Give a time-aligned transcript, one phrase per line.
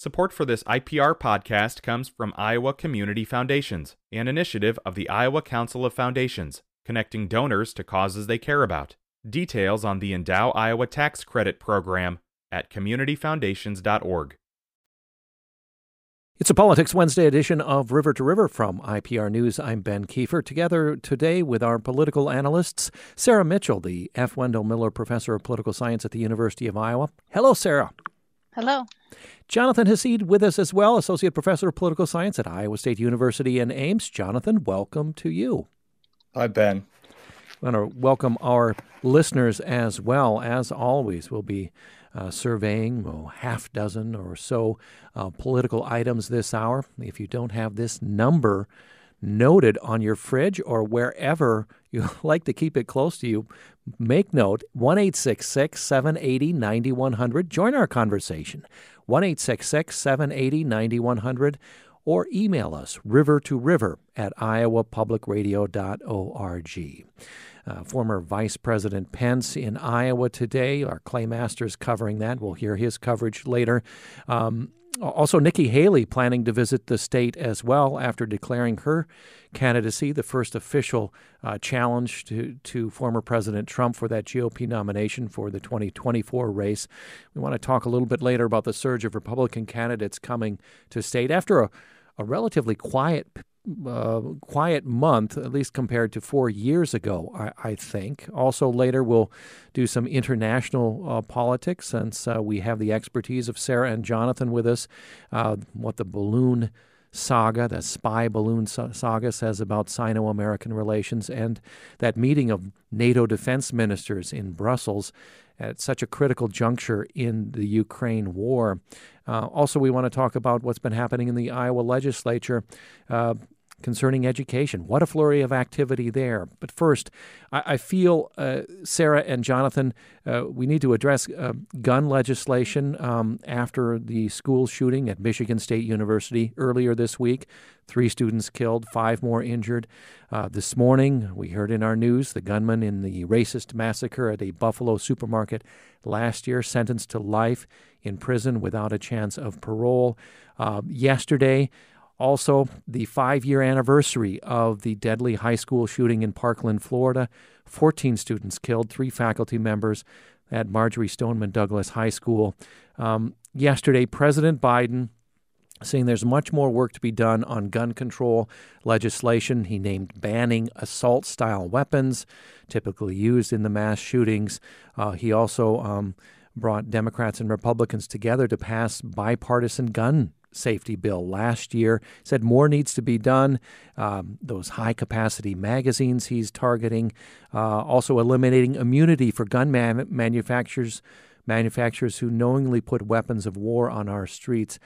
[0.00, 5.42] Support for this IPR podcast comes from Iowa Community Foundations, an initiative of the Iowa
[5.42, 8.96] Council of Foundations, connecting donors to causes they care about.
[9.28, 12.18] Details on the Endow Iowa Tax Credit Program
[12.50, 14.36] at communityfoundations.org.
[16.38, 19.60] It's a Politics Wednesday edition of River to River from IPR News.
[19.60, 20.42] I'm Ben Kiefer.
[20.42, 24.34] Together today with our political analysts, Sarah Mitchell, the F.
[24.34, 27.10] Wendell Miller Professor of Political Science at the University of Iowa.
[27.28, 27.90] Hello, Sarah.
[28.56, 28.86] Hello.
[29.46, 33.60] Jonathan Hassid with us as well, Associate Professor of Political Science at Iowa State University
[33.60, 34.10] in Ames.
[34.10, 35.68] Jonathan, welcome to you.
[36.34, 36.84] Hi, Ben.
[37.62, 40.40] I want to welcome our listeners as well.
[40.40, 41.70] As always, we'll be
[42.12, 44.80] uh, surveying a half dozen or so
[45.14, 46.84] uh, political items this hour.
[46.98, 48.66] If you don't have this number
[49.22, 53.46] noted on your fridge or wherever you like to keep it close to you,
[53.98, 57.50] make note 1 780 9100.
[57.50, 58.66] Join our conversation
[59.06, 61.58] 1 780 9100
[62.04, 67.06] or email us river to river at iowapublicradio.org.
[67.66, 70.82] Uh, former Vice President Pence in Iowa today.
[70.82, 72.40] Our Clay Masters covering that.
[72.40, 73.82] We'll hear his coverage later.
[74.26, 74.70] Um,
[75.00, 79.06] also, Nikki Haley planning to visit the state as well after declaring her
[79.54, 85.26] candidacy, the first official uh, challenge to, to former President Trump for that GOP nomination
[85.28, 86.86] for the 2024 race.
[87.34, 90.58] We want to talk a little bit later about the surge of Republican candidates coming
[90.90, 91.70] to state after a,
[92.18, 93.26] a relatively quiet
[93.86, 98.28] uh, quiet month, at least compared to four years ago, I, I think.
[98.32, 99.30] Also, later we'll
[99.72, 104.50] do some international uh, politics since uh, we have the expertise of Sarah and Jonathan
[104.50, 104.88] with us.
[105.30, 106.70] Uh, what the balloon
[107.12, 111.60] saga, the spy balloon saga, says about Sino American relations, and
[111.98, 115.12] that meeting of NATO defense ministers in Brussels
[115.58, 118.80] at such a critical juncture in the Ukraine war.
[119.26, 122.64] Uh, also, we want to talk about what's been happening in the Iowa legislature.
[123.08, 123.34] Uh,
[123.82, 124.86] concerning education.
[124.86, 126.48] What a flurry of activity there.
[126.60, 127.10] But first,
[127.52, 129.94] I, I feel, uh, Sarah and Jonathan,
[130.26, 135.58] uh, we need to address uh, gun legislation um, after the school shooting at Michigan
[135.58, 137.46] State University earlier this week.
[137.86, 139.88] Three students killed, five more injured.
[140.30, 144.40] Uh, this morning, we heard in our news the gunman in the racist massacre at
[144.40, 145.64] a Buffalo supermarket
[146.04, 147.66] last year sentenced to life
[148.02, 150.16] in prison without a chance of parole.
[150.58, 151.70] Uh, yesterday,
[152.20, 157.30] also, the five year anniversary of the deadly high school shooting in Parkland, Florida.
[157.64, 160.04] 14 students killed, three faculty members
[160.50, 162.54] at Marjory Stoneman Douglas High School.
[162.98, 165.08] Um, yesterday, President Biden
[165.82, 168.50] saying there's much more work to be done on gun control
[168.84, 169.64] legislation.
[169.64, 172.26] He named banning assault style weapons
[172.68, 174.60] typically used in the mass shootings.
[174.94, 176.14] Uh, he also um,
[176.54, 182.02] brought Democrats and Republicans together to pass bipartisan gun safety bill last year.
[182.24, 183.60] Said more needs to be done.
[183.96, 187.12] Um, those high capacity magazines he's targeting.
[187.52, 191.02] Uh, also eliminating immunity for gun man- manufacturers,
[191.46, 194.78] manufacturers who knowingly put weapons of war on our streets.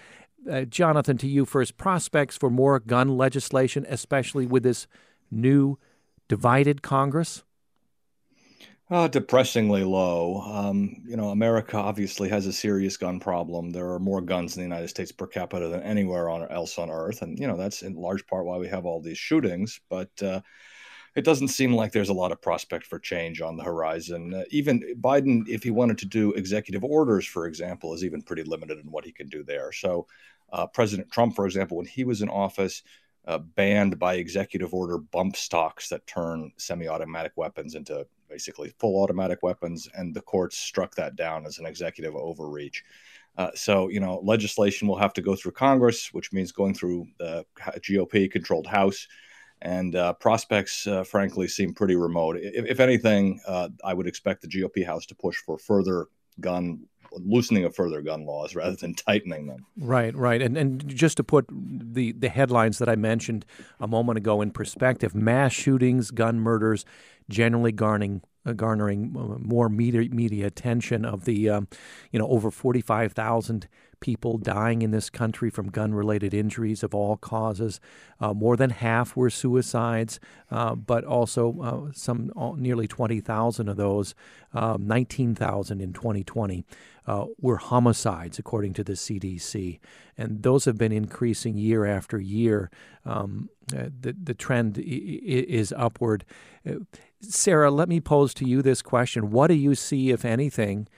[0.50, 1.76] Uh, Jonathan, to you first.
[1.76, 4.86] Prospects for more gun legislation, especially with this
[5.30, 5.78] new
[6.28, 7.44] divided Congress.
[8.90, 10.42] Uh, depressingly low.
[10.42, 13.70] Um, you know, America obviously has a serious gun problem.
[13.70, 16.90] There are more guns in the United States per capita than anywhere on, else on
[16.90, 19.80] Earth, and you know that's in large part why we have all these shootings.
[19.88, 20.42] But uh,
[21.16, 24.34] it doesn't seem like there's a lot of prospect for change on the horizon.
[24.34, 28.42] Uh, even Biden, if he wanted to do executive orders, for example, is even pretty
[28.42, 29.72] limited in what he can do there.
[29.72, 30.06] So,
[30.52, 32.82] uh, President Trump, for example, when he was in office,
[33.26, 39.40] uh, banned by executive order bump stocks that turn semi-automatic weapons into basically full automatic
[39.42, 42.82] weapons, and the courts struck that down as an executive overreach.
[43.36, 47.06] Uh, so, you know, legislation will have to go through Congress, which means going through
[47.18, 47.44] the
[47.86, 49.06] GOP-controlled House,
[49.62, 52.36] and uh, prospects, uh, frankly, seem pretty remote.
[52.36, 56.06] If, if anything, uh, I would expect the GOP House to push for further
[56.40, 59.64] gun loosening of further gun laws rather than tightening them.
[59.76, 60.42] Right, right.
[60.42, 63.44] And and just to put the the headlines that I mentioned
[63.80, 66.84] a moment ago in perspective, mass shootings, gun murders,
[67.28, 71.68] generally garnering garnering uh, more media media attention of the um,
[72.12, 73.68] you know over 45,000
[74.04, 77.80] people dying in this country from gun related injuries of all causes.
[78.20, 80.20] Uh, more than half were suicides,
[80.50, 84.14] uh, but also uh, some nearly 20,000 of those,
[84.52, 86.66] um, 19,000 in 2020,
[87.06, 89.78] uh, were homicides, according to the CDC.
[90.18, 92.70] And those have been increasing year after year.
[93.06, 96.26] Um, uh, the, the trend I- is upward.
[97.30, 100.88] Sarah, let me pose to you this question What do you see, if anything?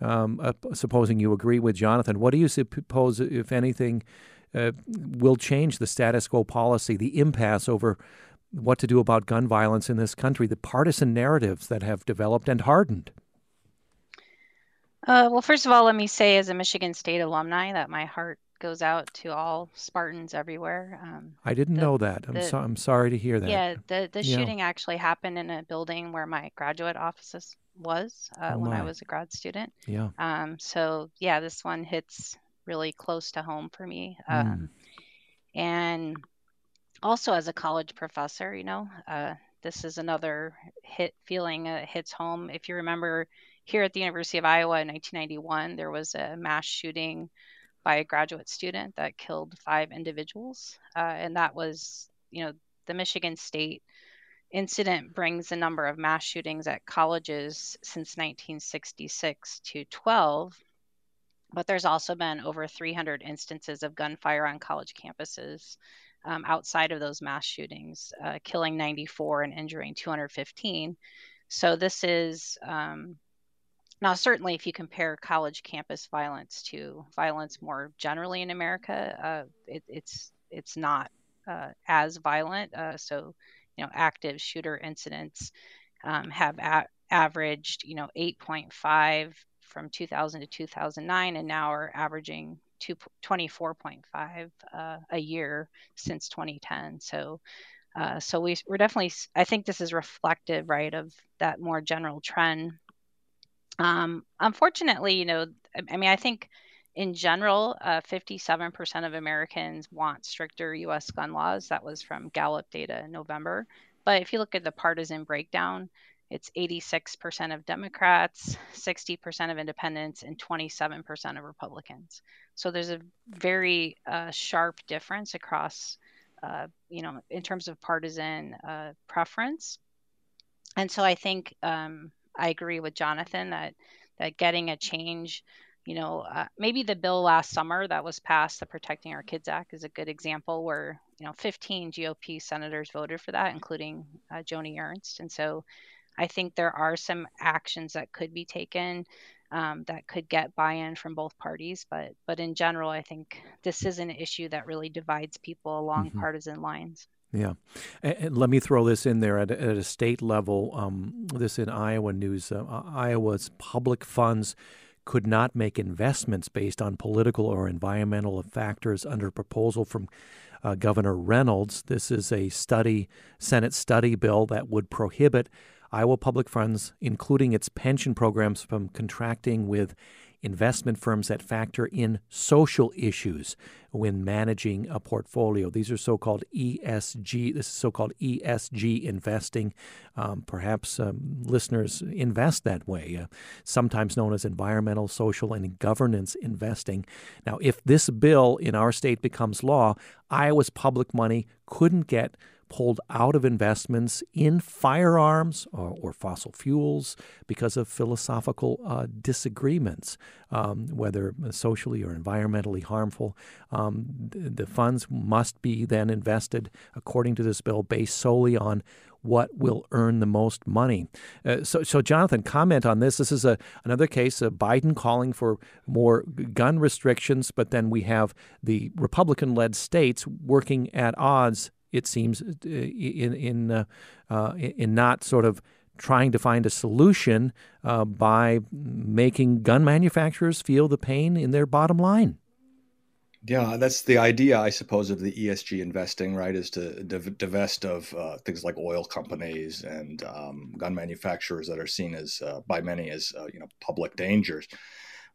[0.00, 4.02] um, uh, supposing you agree with Jonathan, what do you suppose, if anything,
[4.54, 7.98] uh, will change the status quo policy, the impasse over
[8.50, 12.48] what to do about gun violence in this country, the partisan narratives that have developed
[12.48, 13.10] and hardened?
[15.06, 18.06] Uh, well, first of all, let me say, as a Michigan State alumni, that my
[18.06, 21.00] heart goes out to all Spartans everywhere.
[21.02, 22.24] Um, I didn't the, know that.
[22.28, 23.48] I'm, the, so, I'm sorry to hear that.
[23.48, 28.52] Yeah, the, the shooting actually happened in a building where my graduate office was uh,
[28.54, 29.72] oh when I was a grad student.
[29.86, 30.08] Yeah.
[30.18, 32.36] Um, so, yeah, this one hits
[32.66, 34.18] really close to home for me.
[34.30, 34.40] Mm.
[34.40, 34.68] Um,
[35.54, 36.16] and
[37.02, 42.12] also as a college professor, you know, uh, this is another hit feeling uh, hits
[42.12, 42.50] home.
[42.50, 43.26] If you remember
[43.64, 47.30] here at the University of Iowa in 1991, there was a mass shooting
[47.86, 50.76] by a graduate student that killed five individuals.
[50.96, 52.52] Uh, and that was, you know,
[52.86, 53.80] the Michigan State
[54.50, 60.52] incident brings the number of mass shootings at colleges since 1966 to 12
[61.52, 65.76] but there's also been over 300 instances of gunfire on college campuses
[66.24, 70.96] um, outside of those mass shootings, uh, killing 94 and injuring 215.
[71.48, 73.16] So this is um,
[74.00, 79.44] now certainly if you compare college campus violence to violence more generally in America, uh,
[79.66, 81.10] it, it's it's not
[81.48, 82.74] uh, as violent.
[82.74, 83.34] Uh, so
[83.76, 85.52] you know, active shooter incidents
[86.04, 92.58] um, have a- averaged you know 8.5 from 2000 to 2009 and now are averaging
[93.22, 97.40] 24.5 uh, a year since 2010 so
[97.96, 102.20] uh, so we, we're definitely i think this is reflective right of that more general
[102.20, 102.72] trend
[103.78, 105.46] um, unfortunately you know
[105.90, 106.48] i mean i think
[106.94, 112.70] in general uh, 57% of americans want stricter us gun laws that was from gallup
[112.70, 113.66] data in november
[114.04, 115.88] but if you look at the partisan breakdown
[116.30, 122.22] it's 86% of Democrats, 60% of independents, and 27% of Republicans.
[122.56, 125.98] So there's a very uh, sharp difference across,
[126.42, 129.78] uh, you know, in terms of partisan uh, preference.
[130.76, 133.74] And so I think um, I agree with Jonathan that
[134.18, 135.44] that getting a change,
[135.84, 139.46] you know, uh, maybe the bill last summer that was passed, the Protecting Our Kids
[139.46, 144.06] Act, is a good example where you know 15 GOP senators voted for that, including
[144.30, 145.64] uh, Joni Ernst, and so
[146.18, 149.04] I think there are some actions that could be taken
[149.52, 151.86] um, that could get buy-in from both parties.
[151.90, 156.08] But but in general, I think this is an issue that really divides people along
[156.08, 156.20] mm-hmm.
[156.20, 157.06] partisan lines.
[157.32, 157.54] Yeah.
[158.02, 160.70] And, let me throw this in there at, at a state level.
[160.74, 162.50] Um, this in Iowa news.
[162.52, 164.56] Uh, Iowa's public funds
[165.04, 170.08] could not make investments based on political or environmental factors under proposal from
[170.64, 171.82] uh, Governor Reynolds.
[171.82, 173.08] This is a study,
[173.38, 175.48] Senate study bill that would prohibit
[175.92, 179.94] Iowa Public Funds, including its pension programs, from contracting with
[180.42, 183.56] investment firms that factor in social issues
[183.90, 185.70] when managing a portfolio.
[185.70, 187.54] These are so-called ESG.
[187.54, 189.74] This is so-called ESG investing.
[190.16, 193.26] Um, perhaps um, listeners invest that way, uh,
[193.64, 197.06] sometimes known as environmental, social, and governance investing.
[197.46, 199.94] Now, if this bill in our state becomes law,
[200.30, 202.36] Iowa's public money couldn't get
[202.68, 207.16] pulled out of investments in firearms or, or fossil fuels
[207.46, 210.18] because of philosophical uh, disagreements,
[210.50, 213.36] um, whether socially or environmentally harmful.
[213.70, 218.82] Um, the, funds must be then invested, according to this bill, based solely on
[219.22, 221.08] what will earn the most money.
[221.44, 223.16] Uh, so, so Jonathan, comment on this.
[223.16, 228.02] This is a another case of Biden calling for more gun restrictions, but then we
[228.02, 233.84] have the Republican-led states working at odds it seems, uh, in in uh,
[234.30, 235.60] uh, in not sort of
[235.98, 241.66] trying to find a solution uh, by making gun manufacturers feel the pain in their
[241.66, 242.38] bottom line.
[243.48, 246.54] Yeah, that's the idea, I suppose, of the ESG investing, right?
[246.54, 251.86] Is to divest of uh, things like oil companies and um, gun manufacturers that are
[251.86, 254.66] seen as, uh, by many, as uh, you know, public dangers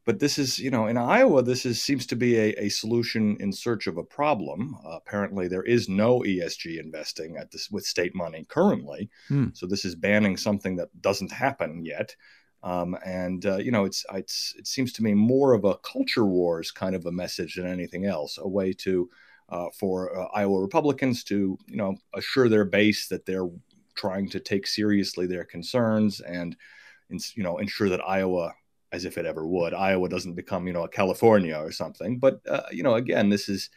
[0.05, 3.37] but this is you know in iowa this is seems to be a, a solution
[3.39, 4.75] in search of a problem.
[4.85, 9.09] Uh, apparently there is no esg investing at this with state money currently.
[9.27, 9.47] Hmm.
[9.53, 12.15] so this is banning something that doesn't happen yet.
[12.63, 16.25] Um, and uh, you know it's, it's it seems to me more of a culture
[16.25, 19.09] wars kind of a message than anything else a way to
[19.49, 23.49] uh, for uh, iowa republicans to you know assure their base that they're
[23.95, 26.55] trying to take seriously their concerns and
[27.35, 28.53] you know ensure that iowa
[28.91, 29.73] as if it ever would.
[29.73, 32.19] Iowa doesn't become, you know, a California or something.
[32.19, 33.69] But uh, you know, again, this is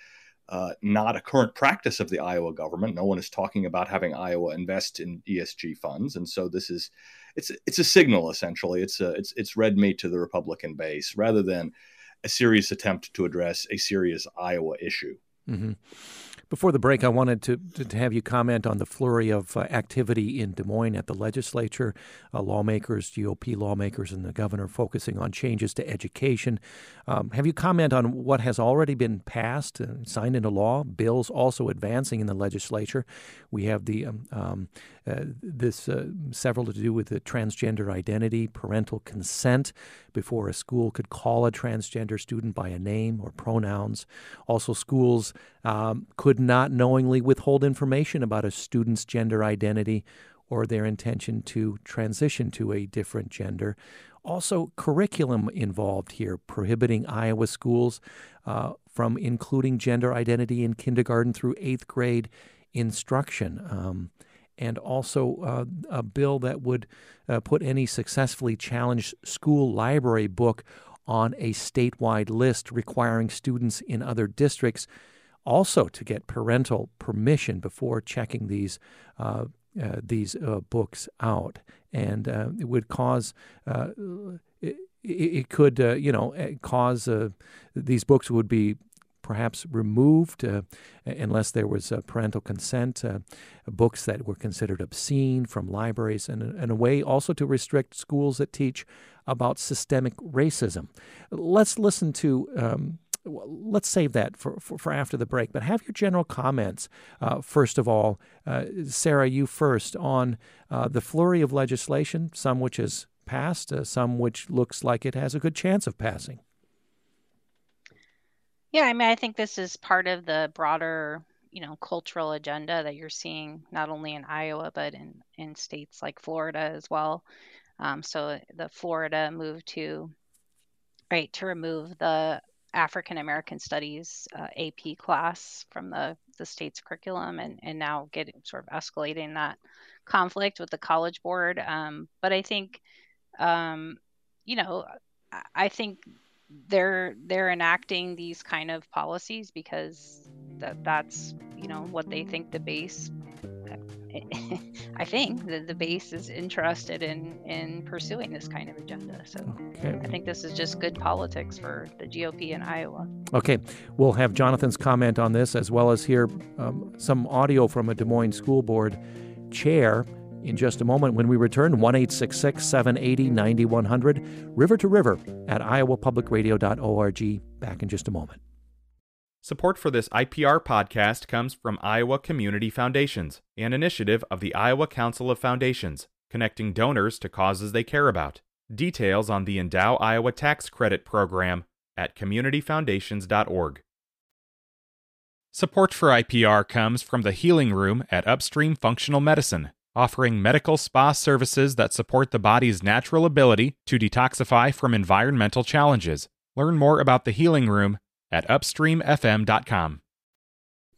[0.49, 2.95] uh, not a current practice of the Iowa government.
[2.95, 6.91] No one is talking about having Iowa invest in ESG funds, and so this is
[7.37, 8.83] it's it's a signal essentially.
[8.83, 11.73] It's a, it's it's red meat to the Republican base rather than
[12.25, 15.17] a serious attempt to address a serious Iowa issue.
[15.49, 15.73] Mm-hmm.
[16.55, 19.63] Before the break, I wanted to, to have you comment on the flurry of uh,
[19.63, 21.97] activity in Des Moines at the legislature.
[22.33, 26.61] Uh, lawmakers, GOP lawmakers, and the governor focusing on changes to education.
[27.09, 30.85] Um, have you comment on what has already been passed, uh, signed into law?
[30.85, 33.05] Bills also advancing in the legislature.
[33.51, 34.69] We have the um, um,
[35.07, 39.73] uh, this uh, several to do with the transgender identity, parental consent
[40.15, 44.07] before a school could call a transgender student by a name or pronouns.
[44.47, 50.05] Also, schools um, could not knowingly withhold information about a student's gender identity
[50.49, 53.77] or their intention to transition to a different gender.
[54.25, 58.01] Also, curriculum involved here, prohibiting Iowa schools
[58.47, 62.29] uh, from including gender identity in kindergarten through eighth grade
[62.73, 63.61] instruction.
[63.69, 64.11] Um,
[64.57, 66.87] and also uh, a bill that would
[67.29, 70.65] uh, put any successfully challenged school library book
[71.07, 74.87] on a statewide list requiring students in other districts
[75.45, 78.79] also to get parental permission before checking these
[79.19, 79.45] uh,
[79.81, 81.59] uh these uh, books out,
[81.93, 83.35] and uh, it would cause.
[84.67, 87.11] It, it, could, you know, cause
[87.77, 88.77] these books would be
[89.25, 90.63] perhaps removed uh,
[91.05, 93.19] unless there was uh, parental consent, uh,
[93.67, 98.37] books that were considered obscene from libraries, and, and a way also to restrict schools
[98.37, 98.87] that teach
[99.27, 100.89] about systemic racism.
[101.31, 102.49] Let's listen to.
[102.57, 106.89] Um, let's save that for, for, for, after the break, but have your general comments.
[107.21, 110.37] Uh, first of all, uh, Sarah, you first on
[110.71, 115.35] uh, the flurry of legislation, some which has passed, some which looks like it has
[115.35, 116.41] a good chance of passing.
[118.73, 122.83] Yeah, I mean, I think this is part of the broader, you know, cultural agenda
[122.83, 127.25] that you're seeing not only in Iowa but in in states like Florida as well.
[127.79, 130.11] Um, so the Florida move to
[131.09, 132.43] right to remove the
[132.75, 138.41] African American Studies uh, AP class from the the state's curriculum, and and now getting
[138.45, 139.59] sort of escalating that
[140.05, 141.59] conflict with the College Board.
[141.59, 142.81] Um, but I think,
[143.39, 143.99] um,
[144.45, 144.85] you know,
[145.55, 146.01] I think
[146.69, 150.29] they're they're enacting these kind of policies because
[150.59, 153.11] that that's you know what they think the base
[154.97, 159.21] I think that the base is interested in in pursuing this kind of agenda.
[159.25, 159.41] So
[159.77, 159.99] okay.
[160.03, 163.09] I think this is just good politics for the GOP in Iowa.
[163.33, 163.59] Okay,
[163.97, 166.29] we'll have Jonathan's comment on this as well as hear
[166.59, 168.99] um, some audio from a Des Moines school board
[169.51, 170.05] chair
[170.43, 174.23] in just a moment when we return 1 780 9100
[174.57, 175.19] river to river
[175.49, 178.41] at iowapublicradio.org back in just a moment
[179.45, 184.87] support for this ipr podcast comes from iowa community foundations an initiative of the iowa
[184.87, 188.41] council of foundations connecting donors to causes they care about
[188.75, 193.81] details on the endow iowa tax credit program at communityfoundations.org
[195.53, 201.13] Support for IPR comes from the Healing Room at Upstream Functional Medicine offering medical spa
[201.13, 206.29] services that support the body's natural ability to detoxify from environmental challenges.
[206.57, 207.99] Learn more about the Healing Room
[208.35, 210.01] at upstreamfm.com.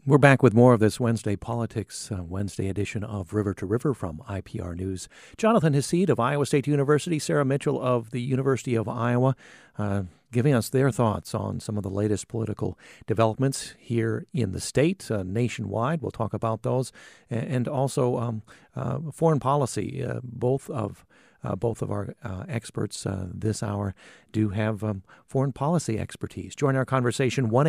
[0.06, 3.92] We're back with more of this Wednesday Politics, uh, Wednesday edition of River to River
[3.92, 5.08] from IPR News.
[5.36, 9.34] Jonathan Hassid of Iowa State University, Sarah Mitchell of the University of Iowa,
[9.76, 12.78] uh, giving us their thoughts on some of the latest political
[13.08, 16.02] developments here in the state, uh, nationwide.
[16.02, 16.92] We'll talk about those,
[17.28, 18.42] and also um,
[18.76, 21.05] uh, foreign policy, uh, both of
[21.54, 23.94] both of our uh, experts uh, this hour
[24.32, 26.54] do have um, foreign policy expertise.
[26.56, 27.66] Join our conversation 1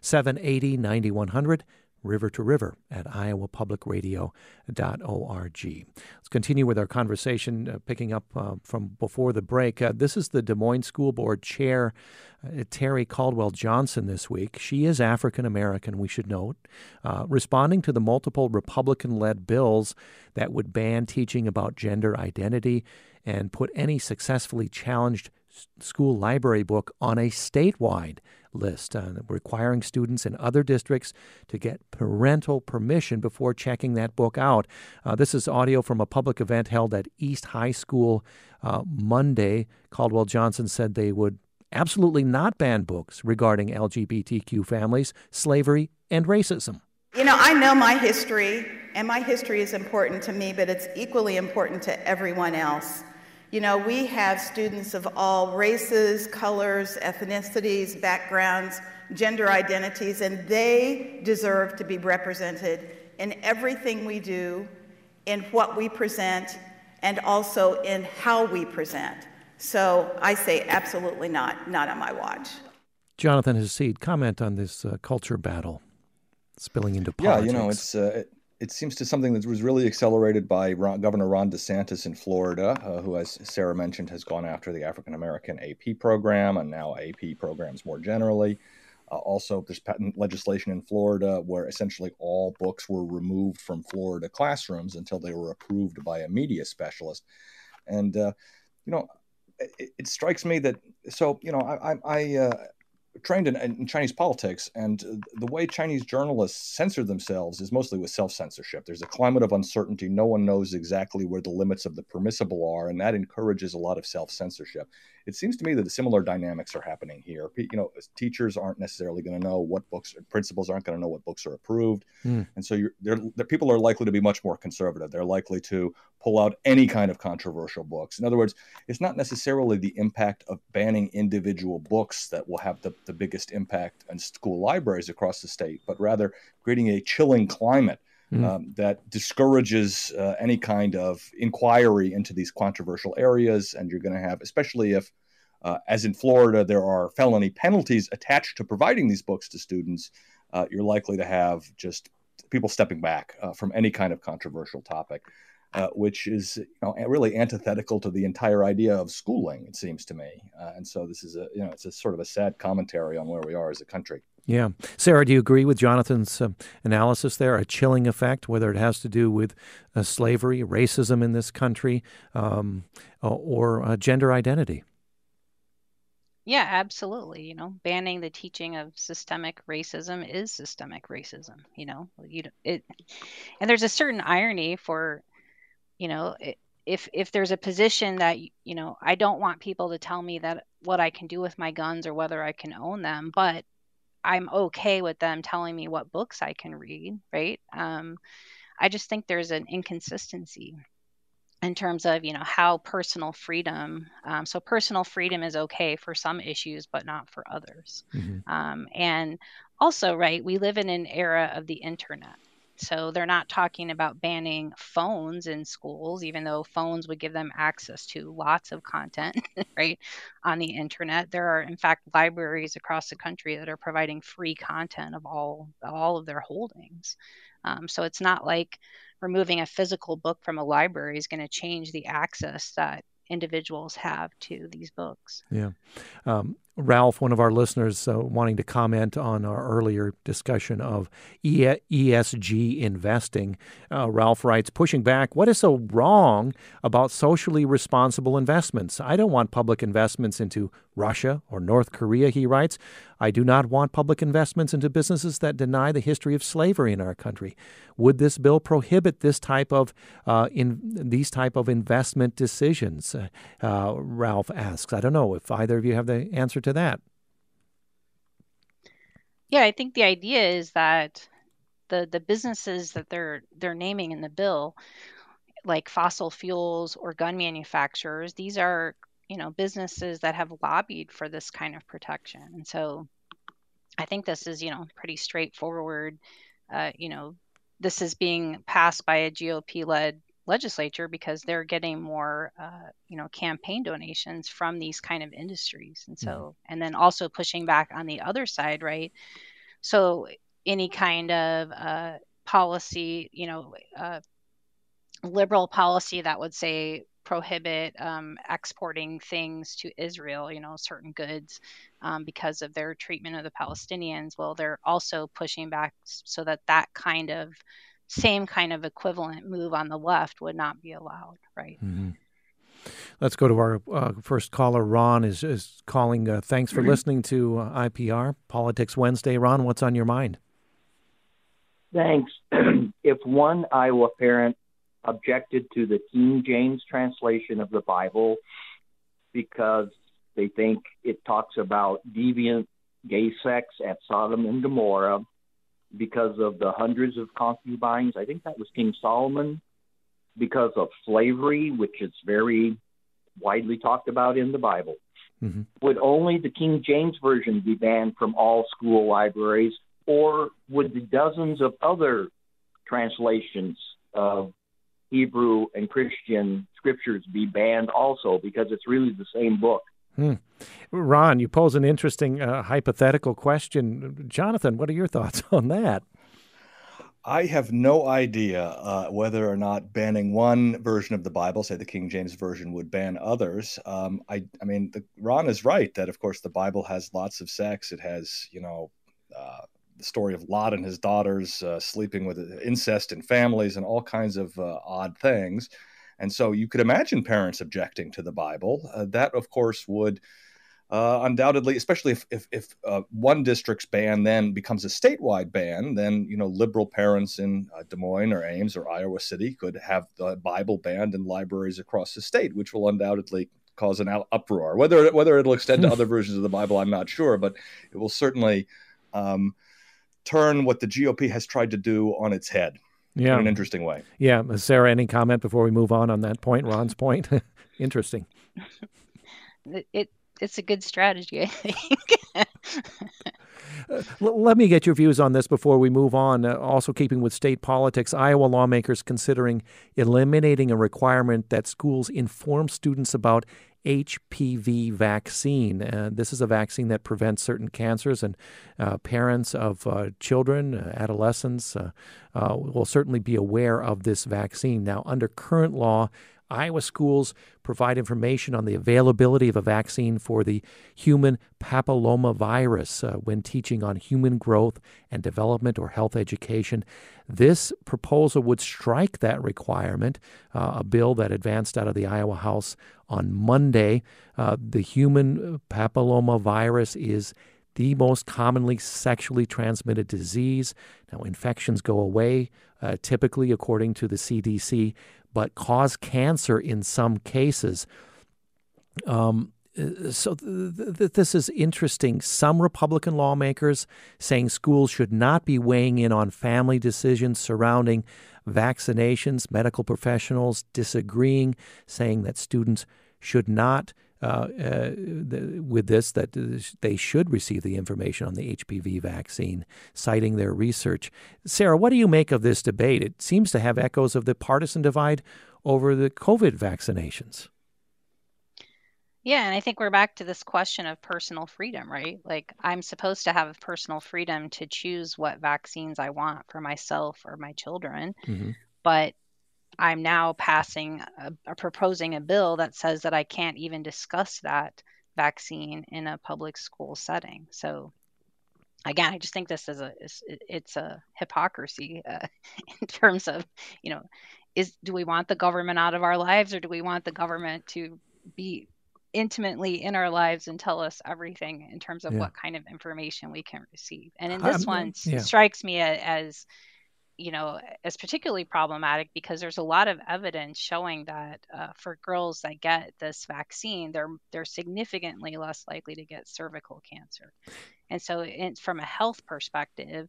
[0.00, 1.64] 780 9100
[2.02, 5.86] river to river at iowapublicradio.org.
[6.16, 9.82] Let's continue with our conversation, uh, picking up uh, from before the break.
[9.82, 11.92] Uh, this is the Des Moines School Board Chair,
[12.44, 14.58] uh, Terry Caldwell Johnson, this week.
[14.58, 16.56] She is African American, we should note,
[17.04, 19.94] uh, responding to the multiple Republican led bills
[20.34, 22.84] that would ban teaching about gender identity
[23.26, 25.30] and put any successfully challenged
[25.80, 28.18] school library book on a statewide
[28.52, 31.12] list, uh, requiring students in other districts
[31.48, 34.66] to get parental permission before checking that book out.
[35.04, 38.24] Uh, this is audio from a public event held at East High School
[38.62, 39.66] uh, Monday.
[39.90, 41.38] Caldwell Johnson said they would
[41.72, 46.80] absolutely not ban books regarding LGBTQ families, slavery, and racism.
[47.14, 50.88] You know, I know my history, and my history is important to me, but it's
[50.94, 53.02] equally important to everyone else.
[53.50, 58.80] You know, we have students of all races, colors, ethnicities, backgrounds
[59.14, 64.68] gender identities, and they deserve to be represented in everything we do,
[65.26, 66.58] in what we present,
[67.02, 69.26] and also in how we present.
[69.56, 72.48] So I say absolutely not, not on my watch.
[73.16, 75.82] Jonathan Hassid, comment on this uh, culture battle
[76.56, 77.46] spilling into politics.
[77.46, 78.22] Yeah, you know, it's uh,
[78.60, 82.70] it, seems to something that was really accelerated by Ron, Governor Ron DeSantis in Florida,
[82.82, 86.96] uh, who, as Sarah mentioned, has gone after the African American AP program and now
[86.96, 88.58] AP programs more generally.
[89.10, 94.28] Uh, also, there's patent legislation in Florida where essentially all books were removed from Florida
[94.28, 97.24] classrooms until they were approved by a media specialist.
[97.86, 98.32] And, uh,
[98.84, 99.08] you know,
[99.58, 100.76] it, it, strikes me that,
[101.08, 102.56] so, you know, I, I, I uh,
[103.22, 108.10] trained in, in, Chinese politics, and the way Chinese journalists censor themselves is mostly with
[108.10, 108.84] self censorship.
[108.84, 110.08] There's a climate of uncertainty.
[110.08, 113.78] No one knows exactly where the limits of the permissible are, and that encourages a
[113.78, 114.88] lot of self censorship.
[115.28, 117.50] It seems to me that similar dynamics are happening here.
[117.54, 121.08] You know, teachers aren't necessarily going to know what books, principals aren't going to know
[121.08, 122.46] what books are approved, mm.
[122.56, 125.10] and so you're, they're, they're, people are likely to be much more conservative.
[125.10, 128.18] They're likely to pull out any kind of controversial books.
[128.18, 128.54] In other words,
[128.88, 133.52] it's not necessarily the impact of banning individual books that will have the, the biggest
[133.52, 136.32] impact on school libraries across the state, but rather
[136.62, 138.00] creating a chilling climate
[138.32, 138.44] mm.
[138.44, 143.74] um, that discourages uh, any kind of inquiry into these controversial areas.
[143.74, 145.10] And you're going to have, especially if,
[145.62, 150.10] uh, as in Florida, there are felony penalties attached to providing these books to students,
[150.52, 152.08] uh, you're likely to have just
[152.50, 155.22] people stepping back uh, from any kind of controversial topic
[155.74, 159.66] uh, which is you know really antithetical to the entire idea of schooling.
[159.66, 162.14] It seems to me, uh, and so this is a you know it's a sort
[162.14, 164.22] of a sad commentary on where we are as a country.
[164.48, 166.48] Yeah, Sarah, do you agree with Jonathan's uh,
[166.82, 167.56] analysis there?
[167.56, 169.54] A chilling effect, whether it has to do with
[169.94, 172.02] uh, slavery, racism in this country,
[172.34, 172.84] um,
[173.20, 174.84] or uh, gender identity.
[176.46, 177.42] Yeah, absolutely.
[177.42, 181.56] You know, banning the teaching of systemic racism is systemic racism.
[181.76, 182.84] You know, you it,
[183.60, 185.22] and there's a certain irony for
[185.98, 186.36] you know
[186.86, 190.38] if if there's a position that you know i don't want people to tell me
[190.38, 193.64] that what i can do with my guns or whether i can own them but
[194.24, 197.60] i'm okay with them telling me what books i can read right?
[197.72, 198.16] Um,
[198.78, 200.76] i just think there's an inconsistency
[201.62, 206.14] in terms of you know how personal freedom um, so personal freedom is okay for
[206.14, 208.04] some issues but not for others.
[208.14, 208.50] Mm-hmm.
[208.52, 209.38] um, and
[209.80, 212.36] also right we live in an era of the internet
[212.80, 217.52] so they're not talking about banning phones in schools, even though phones would give them
[217.56, 219.36] access to lots of content,
[219.76, 219.98] right,
[220.44, 221.30] on the internet.
[221.30, 225.68] There are, in fact, libraries across the country that are providing free content of all
[225.82, 227.16] all of their holdings.
[227.64, 228.78] Um, so it's not like
[229.20, 233.96] removing a physical book from a library is going to change the access that individuals
[233.96, 235.42] have to these books.
[235.50, 235.70] Yeah.
[236.24, 241.10] Um, Ralph, one of our listeners, uh, wanting to comment on our earlier discussion of
[241.44, 243.56] ESG investing.
[243.90, 249.00] Uh, Ralph writes, pushing back, what is so wrong about socially responsible investments?
[249.00, 252.78] I don't want public investments into Russia or North Korea, he writes.
[253.20, 257.00] I do not want public investments into businesses that deny the history of slavery in
[257.00, 257.56] our country.
[257.96, 259.92] Would this bill prohibit this type of
[260.26, 263.16] uh, in these type of investment decisions?
[263.60, 264.92] Uh, Ralph asks.
[264.92, 267.00] I don't know if either of you have the answer to that.
[269.50, 271.26] Yeah, I think the idea is that
[271.88, 274.76] the the businesses that they're they're naming in the bill,
[275.64, 278.94] like fossil fuels or gun manufacturers, these are
[279.28, 283.06] you know businesses that have lobbied for this kind of protection and so
[283.98, 286.18] i think this is you know pretty straightforward
[286.72, 287.34] uh, you know
[287.80, 293.16] this is being passed by a gop led legislature because they're getting more uh, you
[293.16, 296.72] know campaign donations from these kind of industries and so mm-hmm.
[296.72, 299.12] and then also pushing back on the other side right
[299.80, 300.26] so
[300.66, 304.20] any kind of uh, policy you know uh,
[305.22, 311.60] liberal policy that would say prohibit um, exporting things to Israel, you know, certain goods
[312.00, 314.38] um, because of their treatment of the Palestinians.
[314.38, 317.52] Well, they're also pushing back so that that kind of
[318.08, 321.78] same kind of equivalent move on the left would not be allowed, right?
[321.84, 322.10] Mm-hmm.
[323.20, 324.82] Let's go to our uh, first caller.
[324.82, 326.28] Ron is, is calling.
[326.28, 326.90] Uh, thanks for mm-hmm.
[326.90, 329.36] listening to uh, IPR Politics Wednesday.
[329.36, 330.38] Ron, what's on your mind?
[331.92, 332.32] Thanks.
[333.04, 334.56] if one Iowa parent
[335.04, 338.36] objected to the King James translation of the Bible
[339.32, 339.88] because
[340.34, 342.66] they think it talks about deviant
[343.06, 345.20] gay sex at Sodom and Gomorrah
[345.96, 348.14] because of the hundreds of concubines.
[348.16, 349.60] I think that was King Solomon.
[350.36, 352.76] Because of slavery, which is very
[353.40, 354.94] widely talked about in the Bible.
[355.42, 355.62] mm-hmm.
[355.82, 359.72] would only the King James Version be banned from all school libraries,
[360.06, 362.28] or would the dozens of other
[362.86, 363.76] translations
[364.14, 364.52] of
[365.10, 369.82] Hebrew and Christian scriptures be banned also because it's really the same book?
[370.18, 370.34] Hmm.
[370.90, 374.24] Ron, you pose an interesting uh, hypothetical question.
[374.26, 376.02] Jonathan, what are your thoughts on that?
[377.24, 381.76] I have no idea uh, whether or not banning one version of the Bible, say
[381.76, 383.78] the King James version, would ban others.
[383.86, 387.40] Um, I, I mean, the, Ron is right that, of course, the Bible has lots
[387.40, 387.92] of sex.
[387.92, 388.90] It has, you know,
[389.38, 389.60] uh,
[389.98, 394.02] the story of Lot and his daughters uh, sleeping with incest in families and all
[394.02, 395.68] kinds of uh, odd things.
[396.18, 398.90] And so you could imagine parents objecting to the Bible.
[398.92, 400.20] Uh, that, of course, would
[400.90, 405.94] uh, undoubtedly, especially if if, if uh, one district's ban then becomes a statewide ban,
[405.94, 409.76] then you know liberal parents in uh, Des Moines or Ames or Iowa City could
[409.76, 414.76] have the Bible banned in libraries across the state, which will undoubtedly cause an uproar.
[414.76, 417.54] Whether whether it'll extend to other versions of the Bible, I'm not sure, but
[417.92, 418.66] it will certainly
[419.12, 419.54] um,
[420.24, 422.78] turn what the GOP has tried to do on its head.
[423.18, 423.34] Yeah.
[423.34, 424.02] in an interesting way.
[424.18, 427.28] Yeah, Sarah, any comment before we move on on that point, Ron's point?
[427.78, 428.26] interesting.
[429.92, 431.98] It it's a good strategy, I think.
[433.90, 436.44] uh, let me get your views on this before we move on.
[436.44, 439.62] Uh, also, keeping with state politics, Iowa lawmakers considering
[439.96, 443.46] eliminating a requirement that schools inform students about
[443.84, 445.82] HPV vaccine.
[445.82, 448.36] Uh, this is a vaccine that prevents certain cancers, and
[448.78, 451.90] uh, parents of uh, children, uh, adolescents, uh,
[452.34, 454.84] uh, will certainly be aware of this vaccine.
[454.84, 456.10] Now, under current law,
[456.50, 460.62] Iowa schools provide information on the availability of a vaccine for the
[460.94, 464.80] human papillomavirus uh, when teaching on human growth
[465.10, 466.84] and development or health education.
[467.28, 470.18] This proposal would strike that requirement,
[470.54, 472.76] uh, a bill that advanced out of the Iowa House
[473.08, 474.02] on Monday.
[474.36, 477.34] Uh, the human papillomavirus is
[477.78, 480.74] the most commonly sexually transmitted disease.
[481.12, 482.50] Now, infections go away,
[482.82, 484.94] uh, typically, according to the CDC,
[485.32, 487.86] but cause cancer in some cases.
[489.06, 489.52] Um,
[490.10, 492.20] so th- th- this is interesting.
[492.20, 493.86] Some Republican lawmakers
[494.18, 498.04] saying schools should not be weighing in on family decisions surrounding
[498.48, 499.50] vaccinations.
[499.50, 501.54] Medical professionals disagreeing,
[501.86, 502.86] saying that students
[503.20, 506.32] should not uh, uh, the, with this that
[506.80, 511.10] they should receive the information on the HPV vaccine, citing their research.
[511.46, 513.02] Sarah, what do you make of this debate?
[513.02, 515.22] It seems to have echoes of the partisan divide
[515.64, 517.48] over the COVID vaccinations.
[519.24, 522.18] Yeah, and I think we're back to this question of personal freedom, right?
[522.24, 527.20] Like, I'm supposed to have personal freedom to choose what vaccines I want for myself
[527.24, 528.14] or my children.
[528.26, 528.52] Mm-hmm.
[528.82, 529.14] But
[529.78, 534.40] I'm now passing a, a, proposing a bill that says that I can't even discuss
[534.40, 534.82] that
[535.16, 537.46] vaccine in a public school setting.
[537.50, 537.92] So
[538.84, 542.26] again, I just think this is a it's, it's a hypocrisy uh,
[542.80, 543.46] in terms of
[543.82, 544.02] you know
[544.54, 547.12] is do we want the government out of our lives or do we want the
[547.12, 547.98] government to
[548.36, 548.68] be
[549.12, 552.18] intimately in our lives and tell us everything in terms of yeah.
[552.18, 555.18] what kind of information we can receive and in this um, one yeah.
[555.18, 556.44] strikes me as
[557.18, 561.98] you know, as particularly problematic because there's a lot of evidence showing that uh, for
[562.00, 567.32] girls that get this vaccine, they're they're significantly less likely to get cervical cancer.
[567.90, 570.08] And so, in, from a health perspective,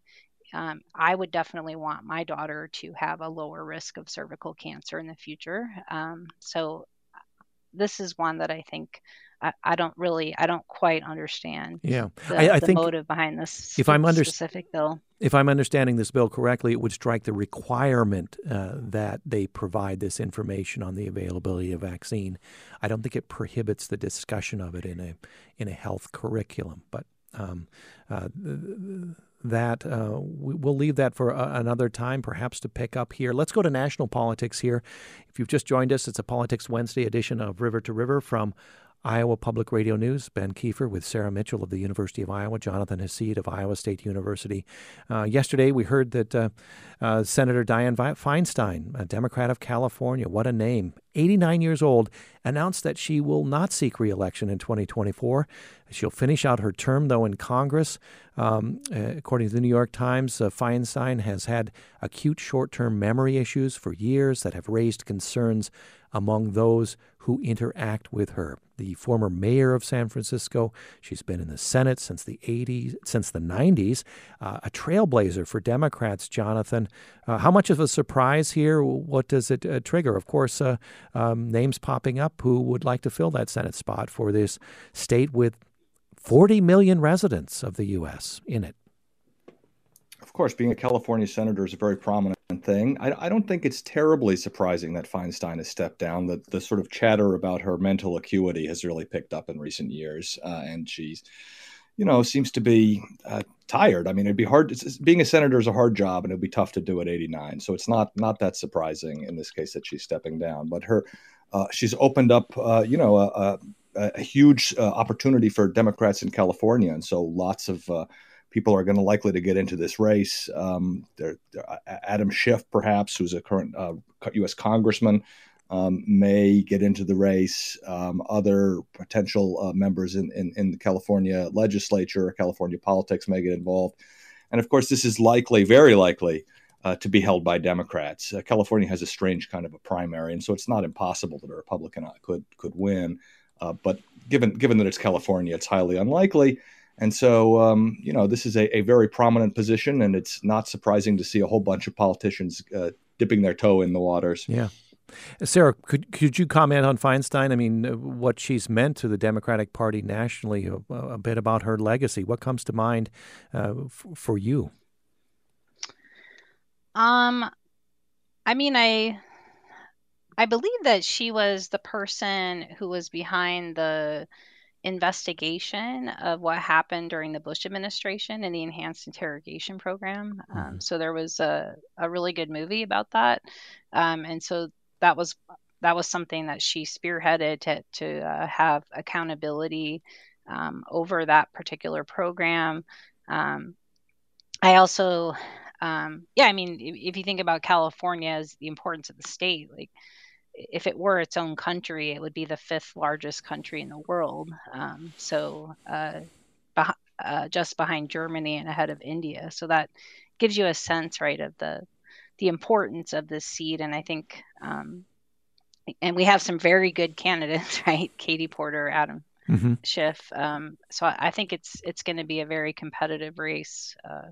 [0.54, 5.00] um, I would definitely want my daughter to have a lower risk of cervical cancer
[5.00, 5.67] in the future.
[5.89, 6.86] Um, so,
[7.74, 9.02] this is one that I think
[9.41, 11.80] I, I don't really, I don't quite understand.
[11.82, 15.02] Yeah, the, I, I the think motive behind this if I'm under- specific bill.
[15.19, 19.99] If I'm understanding this bill correctly, it would strike the requirement uh, that they provide
[19.99, 22.38] this information on the availability of vaccine.
[22.82, 25.15] I don't think it prohibits the discussion of it in a
[25.58, 27.67] in a health curriculum, but um,
[28.10, 28.29] uh,
[29.43, 33.34] that uh, we'll leave that for another time, perhaps to pick up here.
[33.34, 34.84] Let's go to national politics here.
[35.29, 38.53] If you've just joined us, it's a Politics Wednesday edition of River to River from
[39.04, 43.00] Iowa Public Radio News, Ben Kiefer with Sarah Mitchell of the University of Iowa, Jonathan
[43.00, 44.66] Hassid of Iowa State University.
[45.10, 46.50] Uh, yesterday, we heard that uh,
[47.00, 52.10] uh, Senator Dianne Feinstein, a Democrat of California, what a name, 89 years old,
[52.44, 55.48] announced that she will not seek reelection in 2024.
[55.92, 58.00] She'll finish out her term, though, in Congress.
[58.38, 63.00] Um, uh, according to the New York Times, uh, Feinstein has had acute short term
[63.00, 65.72] memory issues for years that have raised concerns
[66.13, 68.58] among those who interact with her.
[68.78, 73.30] The former mayor of San Francisco, she's been in the Senate since the 80s, since
[73.30, 74.04] the 90s,
[74.39, 76.30] uh, a trailblazer for Democrats.
[76.30, 76.88] Jonathan,
[77.28, 78.82] uh, how much of a surprise here?
[78.82, 80.15] What does it uh, trigger?
[80.15, 80.78] Of course, uh,
[81.13, 84.58] um, names popping up who would like to fill that Senate spot for this
[84.93, 85.58] state with
[86.15, 88.41] 40 million residents of the U.S.
[88.48, 88.76] in it.
[90.21, 92.97] Of course, being a California senator is a very prominent thing.
[92.99, 96.27] I, I, don't think it's terribly surprising that Feinstein has stepped down.
[96.27, 99.91] The, the sort of chatter about her mental acuity has really picked up in recent
[99.91, 101.23] years, uh, and she's,
[101.95, 104.08] you know, seems to be uh, tired.
[104.08, 104.73] I mean, it'd be hard.
[105.03, 107.60] being a senator is a hard job, and it'd be tough to do at 89.
[107.60, 110.69] So it's not not that surprising in this case that she's stepping down.
[110.69, 111.05] But her,
[111.53, 113.60] uh, she's opened up, uh, you know, a, a,
[114.15, 118.05] a huge uh, opportunity for Democrats in California, and so lots of uh,
[118.50, 120.50] people are going to likely to get into this race.
[120.56, 121.38] Um, there,
[121.88, 123.94] Adam Schiff, perhaps, who's a current uh,
[124.34, 124.54] U.S.
[124.54, 125.24] congressman,
[125.70, 127.78] um, may get into the race.
[127.86, 133.42] Um, other potential uh, members in, in, in, the California legislature, or California politics may
[133.42, 133.96] get involved.
[134.52, 136.46] And of course, this is likely, very likely,
[136.84, 138.34] uh, to be held by Democrats.
[138.34, 141.52] Uh, California has a strange kind of a primary, and so it's not impossible that
[141.52, 143.20] a Republican could could win.
[143.62, 146.60] Uh, but given given that it's California, it's highly unlikely.
[147.00, 150.68] And so, um, you know, this is a, a, very prominent position, and it's not
[150.68, 154.46] surprising to see a whole bunch of politicians uh, dipping their toe in the waters.
[154.48, 154.68] Yeah.
[155.44, 157.52] Sarah, could could you comment on Feinstein?
[157.52, 161.64] I mean, uh, what she's meant to the Democratic Party nationally, a, a bit about
[161.64, 162.24] her legacy.
[162.24, 163.10] What comes to mind
[163.54, 164.70] uh, f- for you?
[166.94, 167.50] Um,
[168.46, 169.20] I mean, I
[170.38, 174.28] I believe that she was the person who was behind the
[174.84, 180.42] investigation of what happened during the Bush administration and the enhanced interrogation program.
[180.50, 180.80] Um, mm-hmm.
[180.80, 183.42] so there was a, a really good movie about that.
[183.92, 184.70] Um, and so
[185.02, 185.36] that was
[185.82, 190.02] that was something that she spearheaded to, to uh, have accountability
[190.48, 192.84] um, over that particular program.
[193.30, 193.76] Um,
[194.62, 195.34] I also,
[195.80, 199.28] um, yeah, I mean, if, if you think about California as the importance of the
[199.28, 199.89] state, like
[200.72, 203.98] if it were its own country, it would be the fifth largest country in the
[203.98, 204.52] world.
[204.74, 206.22] Um, so uh,
[206.78, 206.93] beh-
[207.24, 209.52] uh, just behind Germany and ahead of India.
[209.52, 209.89] So that
[210.38, 211.82] gives you a sense, right, of the
[212.38, 213.82] the importance of this seat.
[213.82, 215.04] And I think, um,
[216.02, 218.12] and we have some very good candidates, right?
[218.17, 219.74] Katie Porter, Adam mm-hmm.
[219.84, 220.32] Schiff.
[220.34, 224.32] Um, so I think it's it's going to be a very competitive race, uh,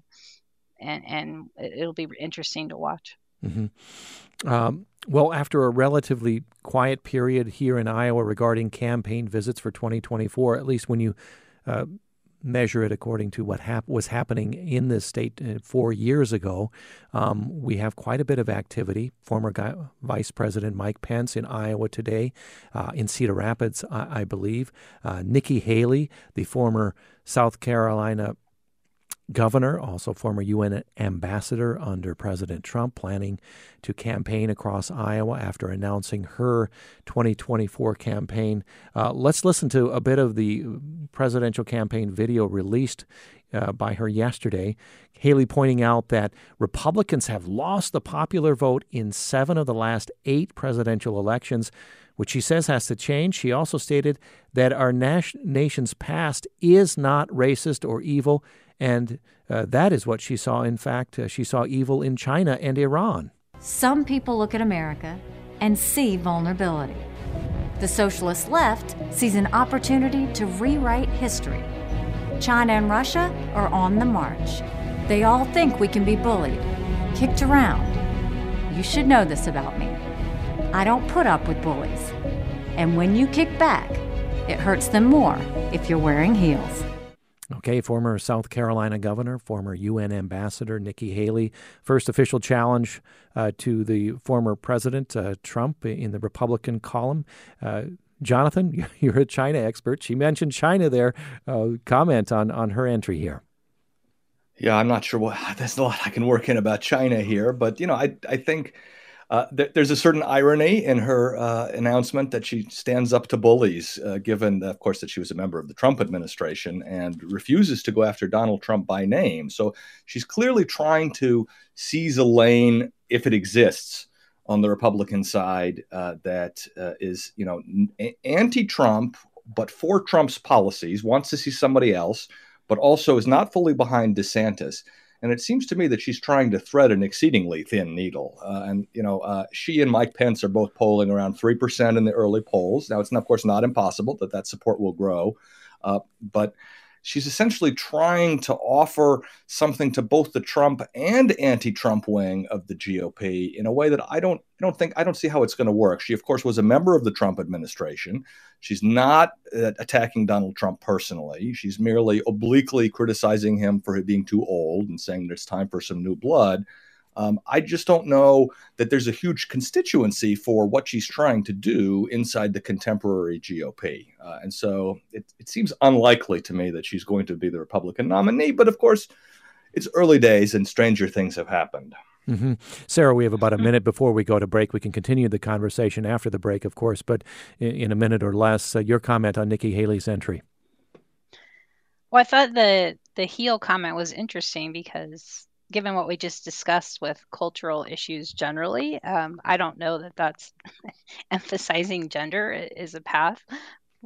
[0.80, 3.18] and and it'll be interesting to watch.
[3.45, 4.47] Mm-hmm.
[4.47, 10.58] Um, well, after a relatively quiet period here in Iowa regarding campaign visits for 2024,
[10.58, 11.15] at least when you
[11.65, 11.86] uh,
[12.43, 16.71] measure it according to what hap- was happening in this state uh, four years ago,
[17.13, 19.12] um, we have quite a bit of activity.
[19.21, 22.34] Former Guy- Vice President Mike Pence in Iowa today,
[22.73, 24.71] uh, in Cedar Rapids, I, I believe.
[25.04, 28.36] Uh, Nikki Haley, the former South Carolina
[29.32, 33.40] governor, also former UN ambassador under President Trump, planning
[33.82, 36.70] to campaign across Iowa after announcing her
[37.06, 38.63] 2024 campaign.
[38.96, 40.66] Uh, let's listen to a bit of the
[41.12, 43.06] presidential campaign video released
[43.54, 44.76] uh, by her yesterday.
[45.13, 50.12] Haley pointing out that Republicans have lost the popular vote in seven of the last
[50.26, 51.72] eight presidential elections
[52.18, 53.36] which she says has to change.
[53.36, 54.20] She also stated
[54.54, 58.44] that our nation's past is not racist or evil,
[58.80, 60.62] and uh, that is what she saw.
[60.62, 63.32] In fact, uh, she saw evil in China and Iran.
[63.60, 65.20] Some people look at America
[65.62, 66.96] and see vulnerability.
[67.80, 71.63] The socialist left sees an opportunity to rewrite history.
[72.40, 74.62] China and Russia are on the march.
[75.08, 76.60] They all think we can be bullied,
[77.16, 77.86] kicked around.
[78.76, 79.88] You should know this about me.
[80.74, 82.12] I don't put up with bullies.
[82.76, 83.90] And when you kick back,
[84.48, 85.38] it hurts them more
[85.74, 86.84] if you're wearing heels.
[87.56, 93.02] Okay, former South Carolina governor, former UN ambassador Nikki Haley, first official challenge
[93.38, 97.26] uh, to the former president uh, Trump in the Republican column.
[97.62, 97.84] Uh,
[98.22, 100.04] Jonathan, you're a China expert.
[100.04, 101.14] She mentioned China there.
[101.48, 103.44] Uh, comment on, on her entry here.
[104.60, 107.54] Yeah, I'm not sure what there's a lot I can work in about China here,
[107.54, 108.74] but you know, I I think
[109.30, 113.38] uh, th- there's a certain irony in her uh, announcement that she stands up to
[113.38, 117.22] bullies, uh, given, of course, that she was a member of the Trump administration and
[117.32, 119.50] refuses to go after Donald Trump by name.
[119.50, 124.08] So she's clearly trying to seize a lane, if it exists,
[124.46, 129.18] on the Republican side uh, that uh, is, you know, n- anti-Trump,
[129.56, 132.30] but for Trump's policies, wants to see somebody else,
[132.70, 134.84] but also is not fully behind DeSantis.
[135.22, 138.38] And it seems to me that she's trying to thread an exceedingly thin needle.
[138.44, 142.06] Uh, and, you know, uh, she and Mike Pence are both polling around 3% in
[142.06, 142.90] the early polls.
[142.90, 145.36] Now, it's, of course, not impossible that that support will grow.
[145.84, 146.54] Uh, but
[147.08, 152.76] she's essentially trying to offer something to both the Trump and anti-Trump wing of the
[152.76, 155.56] GOP in a way that I don't I don't think I don't see how it's
[155.56, 156.02] going to work.
[156.02, 158.26] She of course was a member of the Trump administration.
[158.60, 161.54] She's not uh, attacking Donald Trump personally.
[161.54, 165.80] She's merely obliquely criticizing him for being too old and saying that it's time for
[165.80, 166.65] some new blood.
[167.18, 171.52] Um, I just don't know that there's a huge constituency for what she's trying to
[171.54, 174.10] do inside the contemporary GOP.
[174.24, 177.60] Uh, and so it, it seems unlikely to me that she's going to be the
[177.60, 178.52] Republican nominee.
[178.52, 179.08] But of course,
[179.74, 181.96] it's early days and stranger things have happened.
[182.30, 182.54] Mm-hmm.
[182.86, 184.74] Sarah, we have about a minute before we go to break.
[184.74, 187.24] We can continue the conversation after the break, of course, but
[187.58, 190.44] in, in a minute or less, uh, your comment on Nikki Haley's entry.
[192.12, 197.02] Well, I thought the the heel comment was interesting because given what we just discussed
[197.02, 200.54] with cultural issues generally, um, I don't know that that's
[201.32, 203.42] emphasizing gender is a path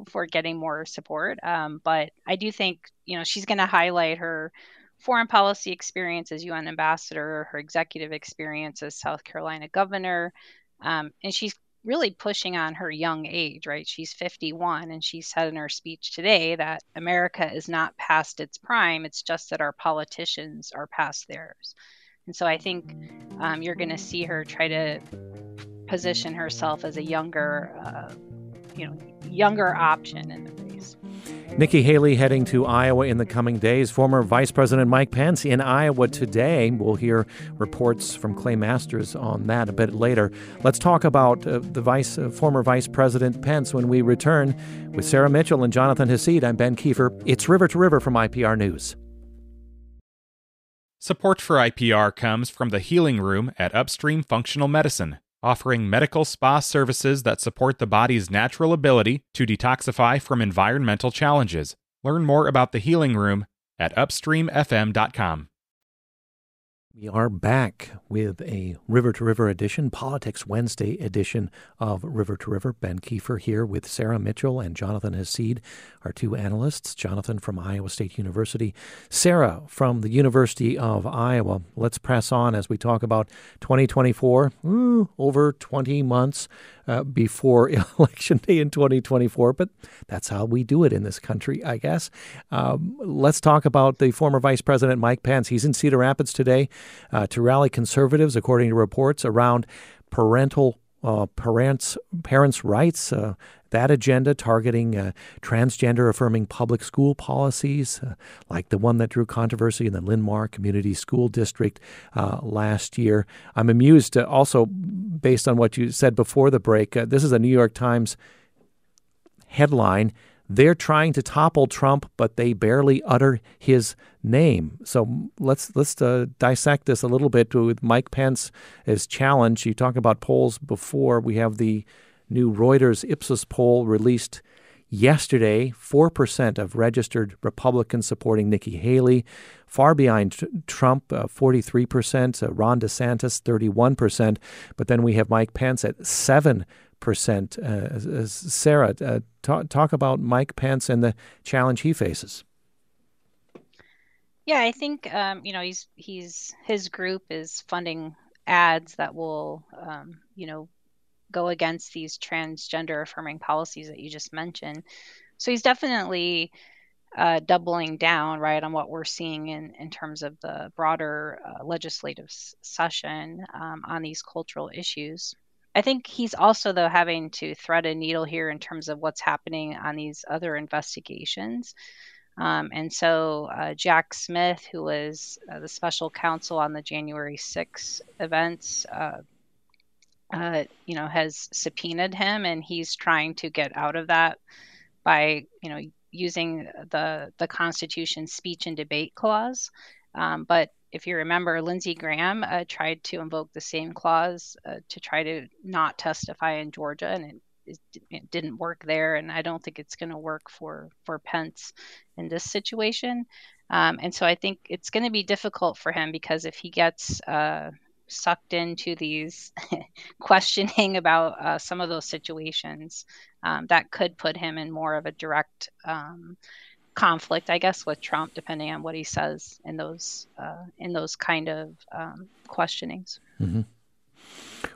[0.08, 1.38] for getting more support.
[1.42, 4.52] Um, but I do think, you know, she's going to highlight her
[4.98, 10.32] foreign policy experience as UN ambassador, her executive experience as South Carolina governor.
[10.80, 13.86] Um, and she's really pushing on her young age, right?
[13.86, 18.58] She's 51, and she said in her speech today that America is not past its
[18.58, 19.04] prime.
[19.04, 21.74] It's just that our politicians are past theirs.
[22.26, 22.94] And so I think
[23.40, 25.00] um, you're going to see her try to
[25.88, 28.14] position herself as a younger, uh,
[28.76, 28.96] you know,
[29.28, 30.61] younger option in the.
[31.58, 33.90] Nikki Haley heading to Iowa in the coming days.
[33.90, 36.70] Former Vice President Mike Pence in Iowa today.
[36.70, 37.26] We'll hear
[37.58, 40.32] reports from Clay Masters on that a bit later.
[40.64, 44.56] Let's talk about uh, the vice, uh, former Vice President Pence when we return
[44.94, 46.42] with Sara Mitchell and Jonathan Hassid.
[46.42, 47.22] I'm Ben Kiefer.
[47.26, 48.96] It's River to River from IPR News.
[50.98, 56.60] Support for IPR comes from the Healing Room at Upstream Functional Medicine offering medical spa
[56.60, 61.76] services that support the body's natural ability to detoxify from environmental challenges.
[62.04, 63.46] Learn more about the Healing Room
[63.78, 65.48] at upstreamfm.com.
[66.94, 71.50] We are back with a River to River edition, Politics Wednesday edition
[71.80, 72.74] of River to River.
[72.74, 75.60] Ben Kiefer here with Sara Mitchell and Jonathan Hassid,
[76.04, 76.94] our two analysts.
[76.94, 78.74] Jonathan from Iowa State University,
[79.08, 81.62] Sarah from the University of Iowa.
[81.76, 86.46] Let's press on as we talk about 2024, Ooh, over 20 months
[86.86, 89.68] uh, before Election Day in 2024, but
[90.06, 92.10] that's how we do it in this country, I guess.
[92.50, 95.48] Um, let's talk about the former Vice President Mike Pence.
[95.48, 96.68] He's in Cedar Rapids today
[97.12, 99.66] uh, to rally conservatives, according to reports, around
[100.10, 103.12] parental uh, parents parents' rights.
[103.12, 103.34] Uh,
[103.70, 108.14] that agenda targeting uh, transgender affirming public school policies, uh,
[108.48, 111.80] like the one that drew controversy in the Linn-Mar Community School District
[112.14, 113.26] uh, last year.
[113.56, 116.92] I'm amused uh, also, based on what you said before the break.
[116.92, 118.16] This is a New York Times
[119.46, 120.12] headline.
[120.54, 124.78] They're trying to topple Trump, but they barely utter his name.
[124.84, 128.52] So let's let's uh, dissect this a little bit with Mike Pence
[128.86, 129.64] as challenge.
[129.64, 131.20] You talk about polls before.
[131.20, 131.86] We have the
[132.28, 134.42] new Reuters Ipsos poll released
[134.90, 139.24] yesterday 4% of registered Republicans supporting Nikki Haley,
[139.66, 144.36] far behind Trump, uh, 43%, uh, Ron DeSantis, 31%.
[144.76, 146.06] But then we have Mike Pence at
[147.02, 147.58] 7%.
[147.58, 152.44] Uh, Sarah, uh, talk, talk about Mike Pence and the challenge he faces.
[154.44, 159.64] Yeah, I think um, you know he's he's his group is funding ads that will
[159.80, 160.68] um, you know
[161.30, 164.82] go against these transgender affirming policies that you just mentioned.
[165.38, 166.52] So he's definitely
[167.16, 171.64] uh, doubling down, right, on what we're seeing in, in terms of the broader uh,
[171.64, 172.28] legislative
[172.62, 175.34] session um, on these cultural issues.
[175.74, 179.20] I think he's also, though, having to thread a needle here in terms of what's
[179.20, 181.74] happening on these other investigations.
[182.38, 187.36] Um, and so uh, Jack Smith, who was uh, the special counsel on the January
[187.36, 189.18] 6 events, uh,
[190.32, 194.38] uh, you know, has subpoenaed him, and he's trying to get out of that
[195.04, 195.80] by, you know,
[196.10, 199.70] using the the Constitution speech and debate clause.
[200.14, 204.76] Um, but if you remember, Lindsey Graham uh, tried to invoke the same clause uh,
[204.90, 207.78] to try to not testify in Georgia, and it,
[208.10, 209.14] it, didn't work there.
[209.14, 211.72] And I don't think it's going to work for for Pence
[212.16, 213.24] in this situation.
[213.70, 216.68] Um, and so I think it's going to be difficult for him because if he
[216.68, 217.70] gets uh,
[218.06, 219.52] sucked into these
[220.20, 223.06] questioning about uh, some of those situations
[223.42, 226.36] um, that could put him in more of a direct um,
[226.94, 231.16] conflict, I guess, with Trump, depending on what he says in those uh, in those
[231.16, 233.20] kind of um, questionings.
[233.40, 233.62] Mm-hmm.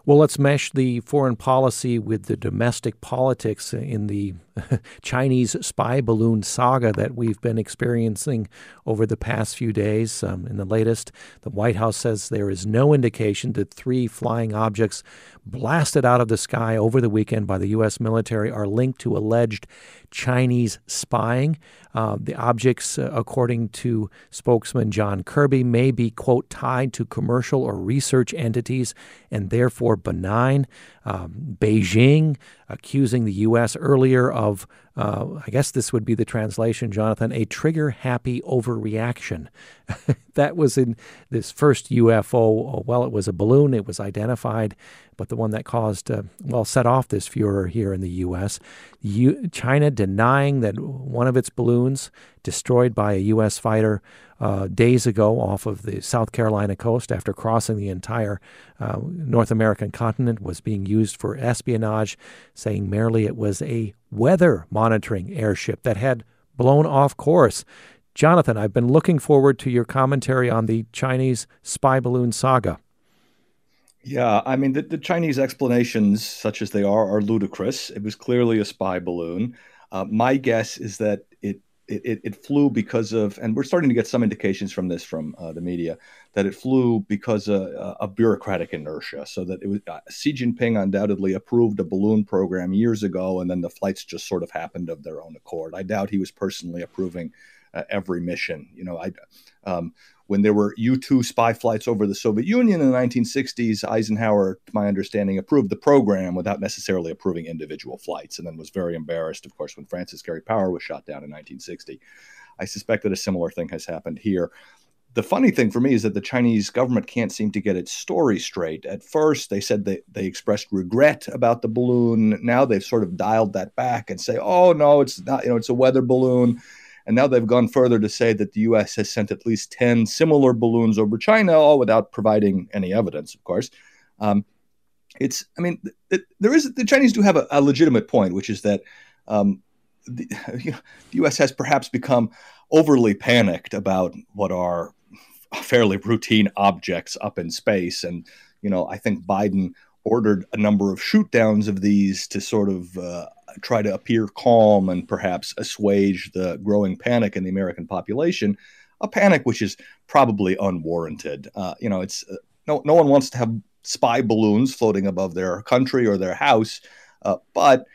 [0.05, 4.35] Well, let's mesh the foreign policy with the domestic politics in the
[5.03, 8.49] Chinese spy balloon saga that we've been experiencing
[8.85, 10.23] over the past few days.
[10.23, 11.13] Um, in the latest,
[11.43, 15.03] the White House says there is no indication that three flying objects
[15.45, 18.01] blasted out of the sky over the weekend by the U.S.
[18.01, 19.67] military are linked to alleged
[20.11, 21.59] Chinese spying.
[21.95, 27.63] Uh, the objects, uh, according to spokesman John Kirby, may be, quote, tied to commercial
[27.63, 28.95] or research entities
[29.31, 30.67] and therefore benign.
[31.09, 32.37] Um, Beijing
[32.69, 33.77] accusing the U.S.
[33.77, 39.47] earlier of, uh, I guess this would be the translation, Jonathan, a trigger happy overreaction.
[40.35, 40.97] that was in
[41.31, 42.85] this first UFO.
[42.85, 44.75] Well, it was a balloon, it was identified,
[45.17, 48.59] but the one that caused, uh, well, set off this furor here in the U.S.
[49.01, 52.11] U- China denying that one of its balloons
[52.47, 53.59] destroyed by a U.S.
[53.59, 54.01] fighter
[54.39, 58.41] uh, days ago off of the South Carolina coast after crossing the entire
[58.79, 62.17] uh, North American continent was being used for espionage,
[62.55, 66.23] saying merely it was a weather monitoring airship that had
[66.57, 67.65] blown off course.
[68.15, 72.79] Jonathan, I've been looking forward to your commentary on the Chinese spy balloon saga.
[74.05, 77.91] Yeah, I mean, the, the Chinese explanations, such as they are, are ludicrous.
[77.91, 79.57] It was clearly a spy balloon.
[79.91, 81.26] Uh, my guess is that
[81.89, 85.05] it it, it, flew because of, and we're starting to get some indications from this
[85.05, 85.99] from uh, the media,
[86.35, 89.25] that it flew because of, uh, of bureaucratic inertia.
[89.27, 93.51] So that it was uh, Xi Jinping undoubtedly approved a balloon program years ago, and
[93.51, 95.75] then the flights just sort of happened of their own accord.
[95.75, 97.33] I doubt he was personally approving
[97.75, 98.69] uh, every mission.
[98.75, 99.13] You know, I
[99.65, 99.93] um,
[100.27, 104.59] when there were U 2 spy flights over the Soviet Union in the 1960s, Eisenhower,
[104.67, 108.95] to my understanding, approved the program without necessarily approving individual flights, and then was very
[108.95, 112.01] embarrassed, of course, when Francis Gary Power was shot down in 1960.
[112.59, 114.51] I suspect that a similar thing has happened here.
[115.15, 117.91] The funny thing for me is that the Chinese government can't seem to get its
[117.91, 118.85] story straight.
[118.85, 122.39] At first, they said they, they expressed regret about the balloon.
[122.43, 125.57] Now they've sort of dialed that back and say, oh, no, it's not, you know,
[125.57, 126.61] it's a weather balloon
[127.07, 130.07] and now they've gone further to say that the US has sent at least 10
[130.07, 133.71] similar balloons over China, all without providing any evidence, of course.
[134.19, 134.45] Um,
[135.21, 135.81] it's, I mean,
[136.41, 138.83] there is, the Chinese do have a, a legitimate point, which is that
[139.29, 139.63] um,
[140.07, 140.27] the,
[140.59, 140.79] you know,
[141.11, 142.31] the US has perhaps become
[142.71, 144.93] overly panicked about what are
[145.55, 148.03] fairly routine objects up in space.
[148.03, 148.27] And,
[148.63, 149.73] you know, I think Biden
[150.07, 153.27] ordered a number of shoot downs of these to sort of uh,
[153.61, 158.57] try to appear calm and perhaps assuage the growing panic in the American population,
[159.01, 159.77] a panic which is
[160.07, 161.49] probably unwarranted.
[161.57, 162.37] Uh, you know, it's uh,
[162.69, 163.53] no no one wants to have
[163.83, 166.81] spy balloons floating above their country or their house,
[167.23, 167.87] uh, but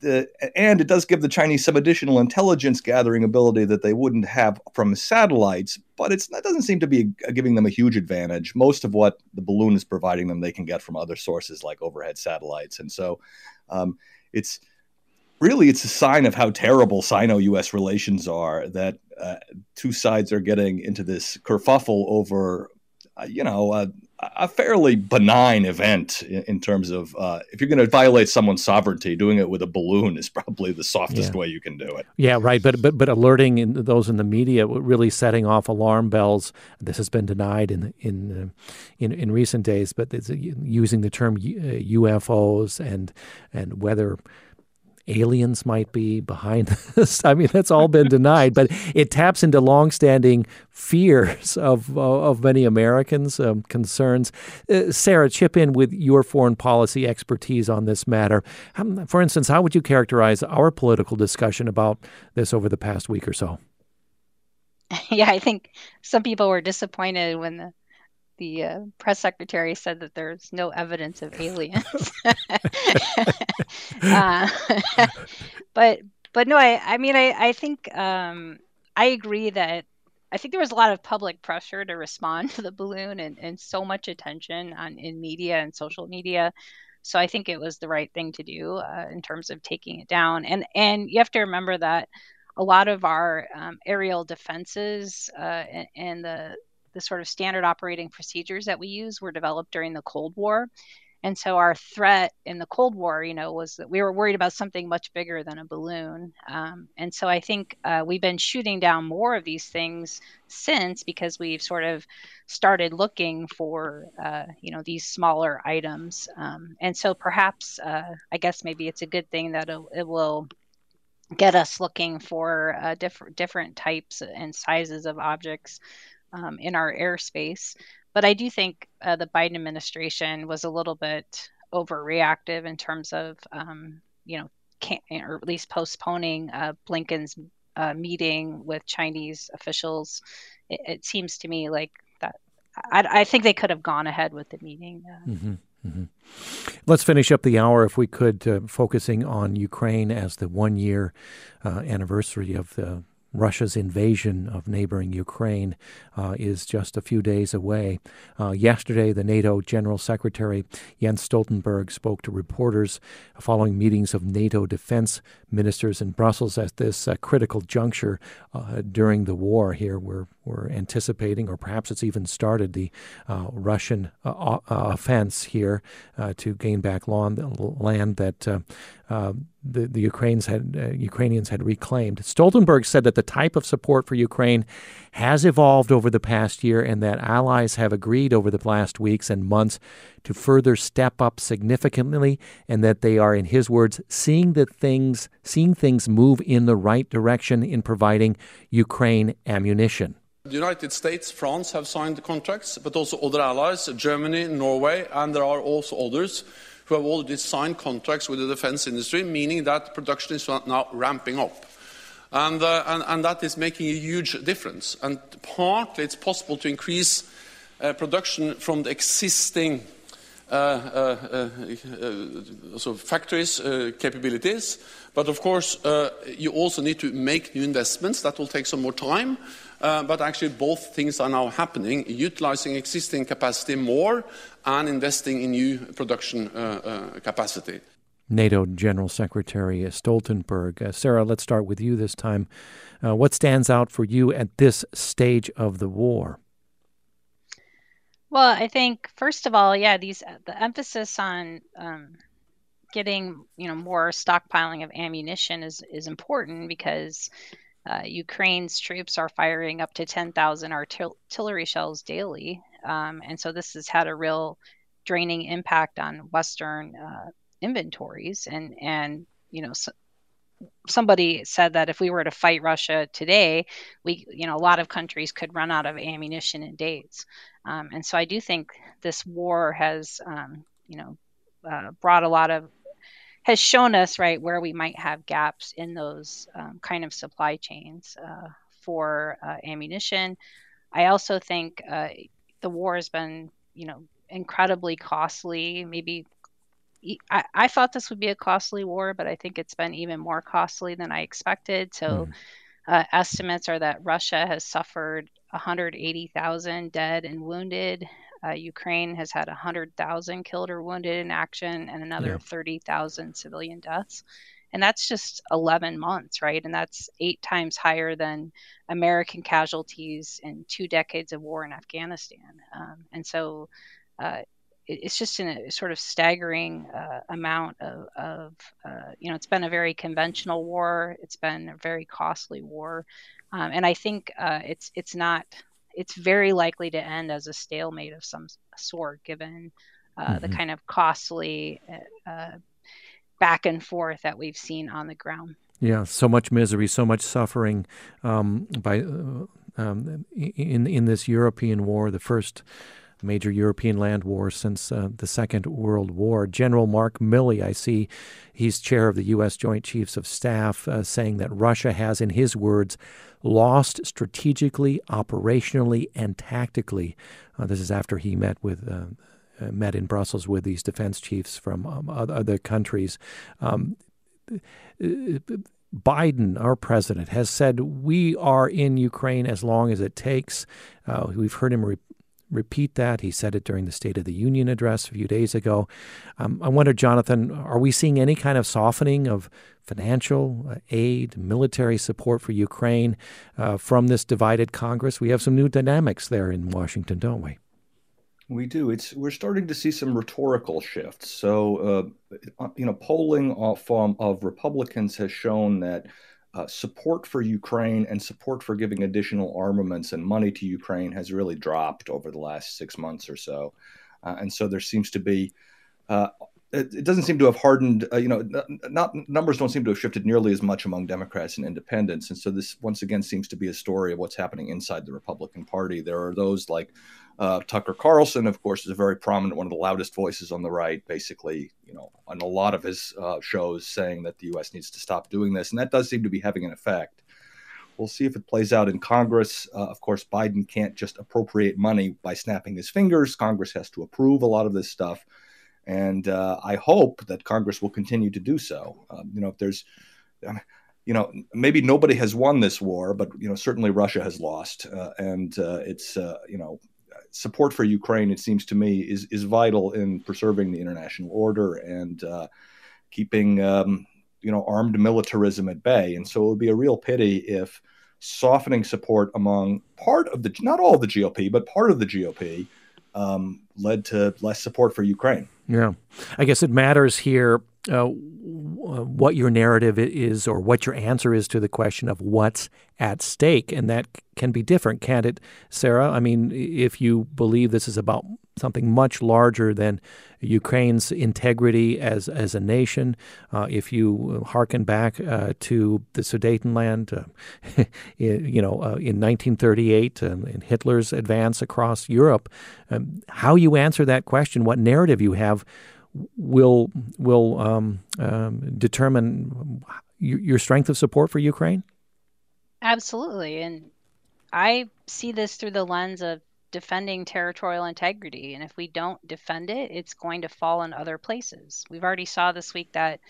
[0.00, 4.26] the, and it does give the Chinese some additional intelligence gathering ability that they wouldn't
[4.26, 5.78] have from satellites.
[5.96, 8.54] But it's that doesn't seem to be giving them a huge advantage.
[8.54, 11.82] Most of what the balloon is providing them, they can get from other sources like
[11.82, 13.20] overhead satellites, and so
[13.68, 13.98] um,
[14.32, 14.60] it's
[15.40, 17.72] really it's a sign of how terrible Sino-U.S.
[17.72, 19.36] relations are that uh,
[19.74, 22.70] two sides are getting into this kerfuffle over,
[23.16, 23.86] uh, you know, uh,
[24.20, 28.64] a fairly benign event in, in terms of uh, if you're going to violate someone's
[28.64, 31.38] sovereignty, doing it with a balloon is probably the softest yeah.
[31.38, 32.06] way you can do it.
[32.16, 32.62] Yeah, right.
[32.62, 36.52] But but but alerting in those in the media, really setting off alarm bells.
[36.80, 38.48] This has been denied in in uh,
[38.98, 43.12] in, in recent days, but using the term UFOs uh, and
[43.52, 44.18] and whether
[45.08, 47.24] aliens might be behind this.
[47.24, 52.64] I mean, that's all been denied, but it taps into longstanding fears of of many
[52.64, 54.32] Americans, um, concerns.
[54.70, 58.42] Uh, Sarah, chip in with your foreign policy expertise on this matter.
[58.76, 61.98] Um, for instance, how would you characterize our political discussion about
[62.34, 63.58] this over the past week or so?
[65.10, 65.70] Yeah, I think
[66.02, 67.72] some people were disappointed when the
[68.38, 72.12] the uh, press secretary said that there's no evidence of aliens.
[74.02, 74.48] uh,
[75.74, 76.00] but
[76.32, 78.58] but no, I I mean I I think um,
[78.96, 79.84] I agree that
[80.32, 83.38] I think there was a lot of public pressure to respond to the balloon and,
[83.40, 86.52] and so much attention on in media and social media.
[87.02, 90.00] So I think it was the right thing to do uh, in terms of taking
[90.00, 90.44] it down.
[90.44, 92.08] And and you have to remember that
[92.56, 96.56] a lot of our um, aerial defenses uh, and, and the
[96.94, 100.68] the sort of standard operating procedures that we use were developed during the Cold War.
[101.24, 104.34] And so our threat in the Cold War, you know, was that we were worried
[104.34, 106.34] about something much bigger than a balloon.
[106.46, 111.02] Um, and so I think uh, we've been shooting down more of these things since
[111.02, 112.06] because we've sort of
[112.46, 116.28] started looking for, uh, you know, these smaller items.
[116.36, 120.46] Um, and so perhaps, uh, I guess maybe it's a good thing that it, will
[121.34, 125.80] get us looking for uh, different different types and sizes of objects
[126.34, 127.76] um, in our airspace.
[128.12, 133.12] but I do think uh, the Biden administration was a little bit overreactive in terms
[133.12, 137.36] of, um, you know, can't, or at least postponing uh, Blinken's
[137.76, 140.22] uh, meeting with Chinese officials.
[140.68, 142.36] It, it, seems to me like that.
[142.76, 145.02] I, I, think they could have gone ahead with the meeting.
[145.08, 145.30] Uh.
[145.30, 145.54] Mm-hmm.
[145.86, 146.04] Mm-hmm.
[146.86, 150.78] Let's finish up the hour, if we could, uh, focusing on Ukraine as the one
[150.78, 151.12] year
[151.64, 153.02] uh, anniversary of the
[153.34, 155.76] Russia's invasion of neighboring Ukraine
[156.16, 157.98] uh, is just a few days away.
[158.38, 160.64] Uh, yesterday, the NATO General Secretary
[161.00, 163.00] Jens Stoltenberg spoke to reporters
[163.38, 165.20] following meetings of NATO defense
[165.50, 168.20] ministers in Brussels at this uh, critical juncture
[168.54, 169.72] uh, during the war.
[169.72, 172.90] Here, we're, we're anticipating, or perhaps it's even started, the
[173.28, 175.82] uh, Russian uh, offense here
[176.36, 178.46] to gain back land, that
[179.64, 182.18] the, the Ukrainians had, uh, Ukrainians had reclaimed.
[182.18, 184.64] Stoltenberg said that the type of support for Ukraine
[185.12, 189.30] has evolved over the past year and that allies have agreed over the last weeks
[189.30, 189.78] and months
[190.24, 195.28] to further step up significantly and that they are in his words seeing the things
[195.42, 198.36] seeing things move in the right direction in providing
[198.70, 200.16] Ukraine ammunition.
[200.44, 205.34] The United States, France have signed the contracts, but also other allies, Germany, Norway, and
[205.34, 206.44] there are also others
[206.84, 211.38] who have already signed contracts with the defense industry, meaning that production is now ramping
[211.38, 211.64] up.
[212.30, 214.96] And, uh, and, and, that is making a huge difference.
[215.02, 217.30] And partly it's possible to increase
[217.80, 219.86] uh, production from the existing
[222.78, 224.78] so factories' uh, capabilities.
[225.14, 225.78] But of course,
[226.38, 228.22] you also need to make new investments.
[228.22, 229.38] That will take some more time.
[229.84, 234.24] Uh, but actually both things are now happening, utilizing existing capacity more
[234.64, 237.80] and investing in new production uh, uh, capacity.
[238.30, 240.80] NATO General Secretary Stoltenberg.
[240.80, 242.46] Uh, Sarah, let's start with you this time.
[243.04, 246.38] Uh, what stands out for you at this stage of the war?
[248.34, 252.18] Well, I think first of all, yeah, these the emphasis on um,
[252.92, 257.30] getting you know more stockpiling of ammunition is is important because
[257.88, 262.60] uh, Ukraine's troops are firing up to 10,000 artillery shells daily.
[262.84, 264.58] Um, and so this has had a real
[265.04, 267.30] draining impact on Western uh,
[267.60, 268.48] inventories.
[268.50, 269.92] And, and you know, so,
[270.88, 273.66] somebody said that if we were to fight Russia today,
[274.04, 277.26] we, you know, a lot of countries could run out of ammunition in days.
[277.64, 281.16] Um, and so I do think this war has, um, you know,
[281.68, 282.68] uh, brought a lot of
[283.44, 287.56] has shown us right where we might have gaps in those um, kind of supply
[287.56, 288.48] chains uh,
[288.80, 290.36] for uh, ammunition.
[290.92, 292.08] I also think uh,
[292.62, 295.84] the war has been, you know, incredibly costly.
[295.84, 296.26] Maybe
[297.30, 300.20] I, I, thought this would be a costly war, but I think it's been even
[300.20, 301.94] more costly than I expected.
[301.94, 302.28] So,
[302.88, 303.06] mm.
[303.12, 308.08] estimates are that Russia has suffered 180,000 dead and wounded.
[308.44, 312.38] Uh, Ukraine has had 100,000 killed or wounded in action and another yeah.
[312.38, 314.24] 30,000 civilian deaths.
[314.72, 316.62] And that's just 11 months, right?
[316.64, 318.50] And that's eight times higher than
[318.88, 322.60] American casualties in two decades of war in Afghanistan.
[322.74, 323.68] Um, and so
[324.18, 324.40] uh,
[324.86, 328.54] it's just in a sort of staggering uh, amount of, of
[328.84, 331.16] uh, you know, it's been a very conventional war.
[331.22, 333.06] It's been a very costly war,
[333.52, 335.46] um, and I think uh, it's it's not
[335.94, 339.72] it's very likely to end as a stalemate of some sort, given
[340.16, 340.40] uh, mm-hmm.
[340.40, 341.80] the kind of costly
[342.26, 342.52] uh,
[343.40, 345.56] back and forth that we've seen on the ground.
[345.80, 347.86] Yeah, so much misery, so much suffering
[348.22, 352.62] um, by uh, um, in in this European war, the first
[353.24, 356.46] major European land war since uh, the Second World War.
[356.46, 358.08] General Mark Milley, I see
[358.52, 359.56] he's chair of the U.S.
[359.56, 362.96] Joint Chiefs of Staff, uh, saying that Russia has, in his words,
[363.42, 367.16] lost strategically, operationally, and tactically.
[367.58, 368.88] Uh, this is after he met with.
[368.88, 369.06] Uh,
[369.60, 373.18] uh, met in Brussels with these defense chiefs from um, other countries.
[373.60, 373.96] Um,
[375.94, 380.66] Biden, our president, has said we are in Ukraine as long as it takes.
[381.06, 381.98] Uh, we've heard him re-
[382.50, 383.20] repeat that.
[383.20, 385.88] He said it during the State of the Union address a few days ago.
[386.38, 389.50] Um, I wonder, Jonathan, are we seeing any kind of softening of
[389.82, 393.16] financial uh, aid, military support for Ukraine
[393.58, 395.20] uh, from this divided Congress?
[395.20, 397.58] We have some new dynamics there in Washington, don't we?
[398.48, 398.90] We do.
[398.90, 401.30] It's we're starting to see some rhetorical shifts.
[401.30, 406.06] So, uh, you know, polling from of Republicans has shown that
[406.54, 411.32] uh, support for Ukraine and support for giving additional armaments and money to Ukraine has
[411.32, 413.72] really dropped over the last six months or so.
[414.22, 415.52] Uh, and so there seems to be
[416.08, 416.28] uh,
[416.74, 418.06] it, doesn't seem to have hardened.
[418.12, 418.42] Uh, you know,
[418.90, 422.38] not numbers don't seem to have shifted nearly as much among Democrats and Independents, and
[422.38, 425.64] so this once again seems to be a story of what's happening inside the Republican
[425.64, 426.00] Party.
[426.00, 426.92] There are those like
[427.38, 430.62] uh, Tucker Carlson, of course, is a very prominent, one of the loudest voices on
[430.62, 434.46] the right, basically, you know, on a lot of his uh, shows saying that the
[434.48, 434.72] U.S.
[434.72, 437.22] needs to stop doing this, and that does seem to be having an effect.
[437.96, 439.68] We'll see if it plays out in Congress.
[439.74, 443.36] Uh, of course, Biden can't just appropriate money by snapping his fingers.
[443.36, 445.24] Congress has to approve a lot of this stuff.
[445.86, 449.06] And uh, I hope that Congress will continue to do so.
[449.10, 449.84] Um, you know, if there's,
[450.46, 450.60] um,
[451.04, 454.86] you know, maybe nobody has won this war, but, you know, certainly Russia has lost.
[454.86, 456.80] Uh, and uh, it's, uh, you know,
[457.34, 461.74] support for Ukraine, it seems to me, is, is vital in preserving the international order
[461.74, 462.46] and uh,
[463.10, 464.06] keeping, um,
[464.40, 466.14] you know, armed militarism at bay.
[466.14, 467.82] And so it would be a real pity if
[468.20, 472.06] softening support among part of the, not all of the GOP, but part of the
[472.06, 472.68] GOP
[473.16, 475.48] um, led to less support for Ukraine.
[475.66, 475.94] Yeah.
[476.38, 481.48] I guess it matters here uh, what your narrative is or what your answer is
[481.48, 482.68] to the question of what's
[482.98, 483.72] at stake.
[483.72, 484.06] And that
[484.36, 486.10] can be different, can't it, Sarah?
[486.10, 488.24] I mean, if you believe this is about
[488.56, 490.00] something much larger than
[490.40, 493.16] Ukraine's integrity as, as a nation,
[493.52, 497.84] uh, if you hearken back uh, to the Sudetenland, uh,
[498.16, 502.48] you know, uh, in 1938, um, in Hitler's advance across Europe,
[502.90, 505.64] um, how you answer that question, what narrative you have,
[506.36, 509.84] will will um, um, determine
[510.18, 511.82] your strength of support for Ukraine?
[512.82, 513.90] Absolutely, and
[514.52, 516.40] I see this through the lens of
[516.70, 518.54] defending territorial integrity.
[518.54, 521.84] And if we don't defend it, it's going to fall in other places.
[521.88, 523.20] We've already saw this week that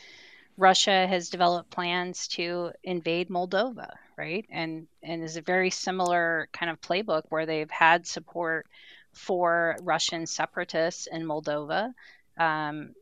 [0.56, 4.46] Russia has developed plans to invade Moldova, right?
[4.50, 8.66] And and is a very similar kind of playbook where they've had support
[9.12, 11.92] for Russian separatists in Moldova
[12.38, 12.94] um,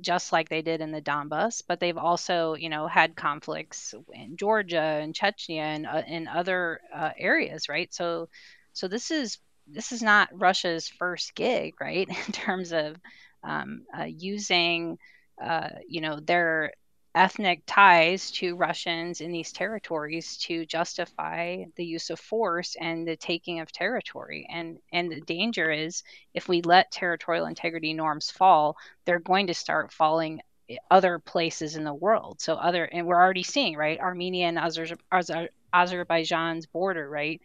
[0.00, 4.36] just like they did in the Donbas, but they've also, you know, had conflicts in
[4.36, 7.92] Georgia and Chechnya and uh, in other uh, areas, right?
[7.94, 8.28] So,
[8.72, 12.08] so this is this is not Russia's first gig, right?
[12.26, 12.96] In terms of
[13.42, 14.98] um, uh, using,
[15.42, 16.72] uh, you know, their
[17.14, 23.16] ethnic ties to Russians in these territories to justify the use of force and the
[23.16, 24.46] taking of territory.
[24.50, 26.02] And and the danger is
[26.34, 30.40] if we let territorial integrity norms fall, they're going to start falling
[30.90, 32.40] other places in the world.
[32.40, 37.40] So other and we're already seeing right Armenia and Azer, Azer, Azerbaijan's border right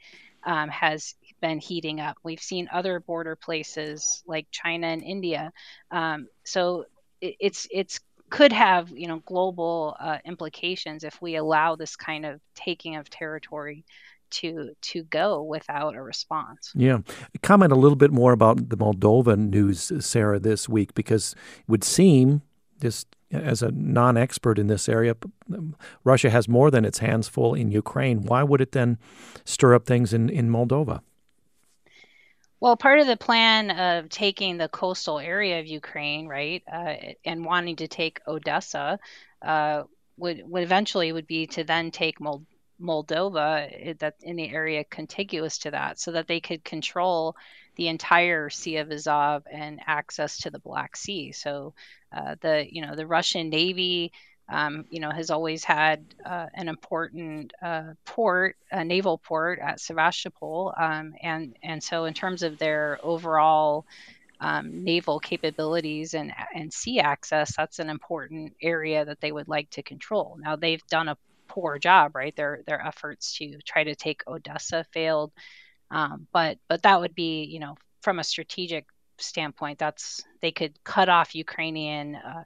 [0.45, 2.17] um, has been heating up.
[2.23, 5.51] We've seen other border places like China and India.
[5.91, 6.85] Um, so
[7.21, 7.99] it's it's
[8.29, 13.09] could have you know global uh, implications if we allow this kind of taking of
[13.09, 13.85] territory
[14.29, 16.71] to to go without a response.
[16.75, 16.99] Yeah,
[17.41, 21.83] comment a little bit more about the Moldova news, Sarah, this week because it would
[21.83, 22.41] seem
[22.81, 25.15] just as a non-expert in this area,
[26.03, 28.23] Russia has more than its hands full in Ukraine.
[28.23, 28.97] Why would it then
[29.45, 31.01] stir up things in in Moldova?
[32.59, 37.45] Well, part of the plan of taking the coastal area of Ukraine, right, uh, and
[37.45, 38.99] wanting to take Odessa,
[39.41, 39.83] uh,
[40.17, 42.45] would, would eventually would be to then take Mold-
[42.81, 47.35] Moldova, that in the area contiguous to that, so that they could control
[47.77, 51.31] the entire Sea of Azov and access to the Black Sea.
[51.31, 51.73] So,
[52.11, 54.11] uh, the you know the Russian Navy
[54.49, 59.79] um, you know, has always had uh, an important uh, port, a naval port at
[59.79, 63.85] Sevastopol, um, and and so in terms of their overall
[64.41, 69.69] um, naval capabilities and and sea access, that's an important area that they would like
[69.71, 70.37] to control.
[70.39, 72.35] Now they've done a poor job, right?
[72.35, 75.31] Their their efforts to try to take Odessa failed,
[75.91, 78.85] um, but but that would be, you know, from a strategic
[79.17, 82.43] standpoint, that's they could cut off Ukrainian uh,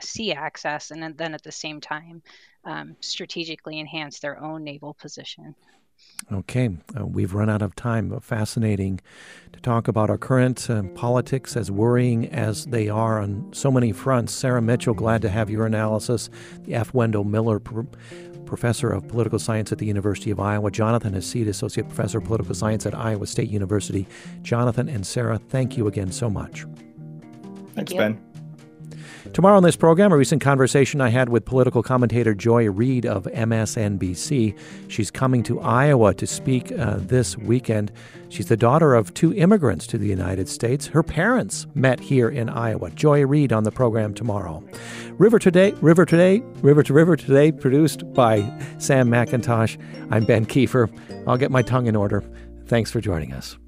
[0.00, 2.22] sea access and then at the same time
[2.64, 5.54] um, strategically enhance their own naval position.
[6.32, 8.18] Okay, uh, we've run out of time.
[8.20, 9.00] Fascinating
[9.52, 13.92] to talk about our current uh, politics, as worrying as they are on so many
[13.92, 14.32] fronts.
[14.32, 16.28] Sara Mitchell, glad to have your analysis.
[16.64, 16.92] The F.
[16.92, 17.60] Wendell Miller,
[18.46, 20.70] professor of political science at the University of Iowa.
[20.70, 24.06] Jonathan Hassid, associate professor of political science at Iowa State University.
[24.42, 26.66] Jonathan and Sarah, thank you again so much.
[27.74, 28.25] Thanks, Ben.
[29.32, 33.24] Tomorrow on this program, a recent conversation I had with political commentator Joy Reid of
[33.24, 34.58] MSNBC.
[34.88, 37.92] She's coming to Iowa to speak uh, this weekend.
[38.30, 40.86] She's the daughter of two immigrants to the United States.
[40.86, 42.90] Her parents met here in Iowa.
[42.90, 44.64] Joy Reid on the program tomorrow.
[45.18, 48.40] River Today, River Today, River to River Today, produced by
[48.78, 49.78] Sam McIntosh.
[50.10, 50.90] I'm Ben Kiefer.
[51.26, 52.24] I'll get my tongue in order.
[52.66, 53.58] Thanks for joining us.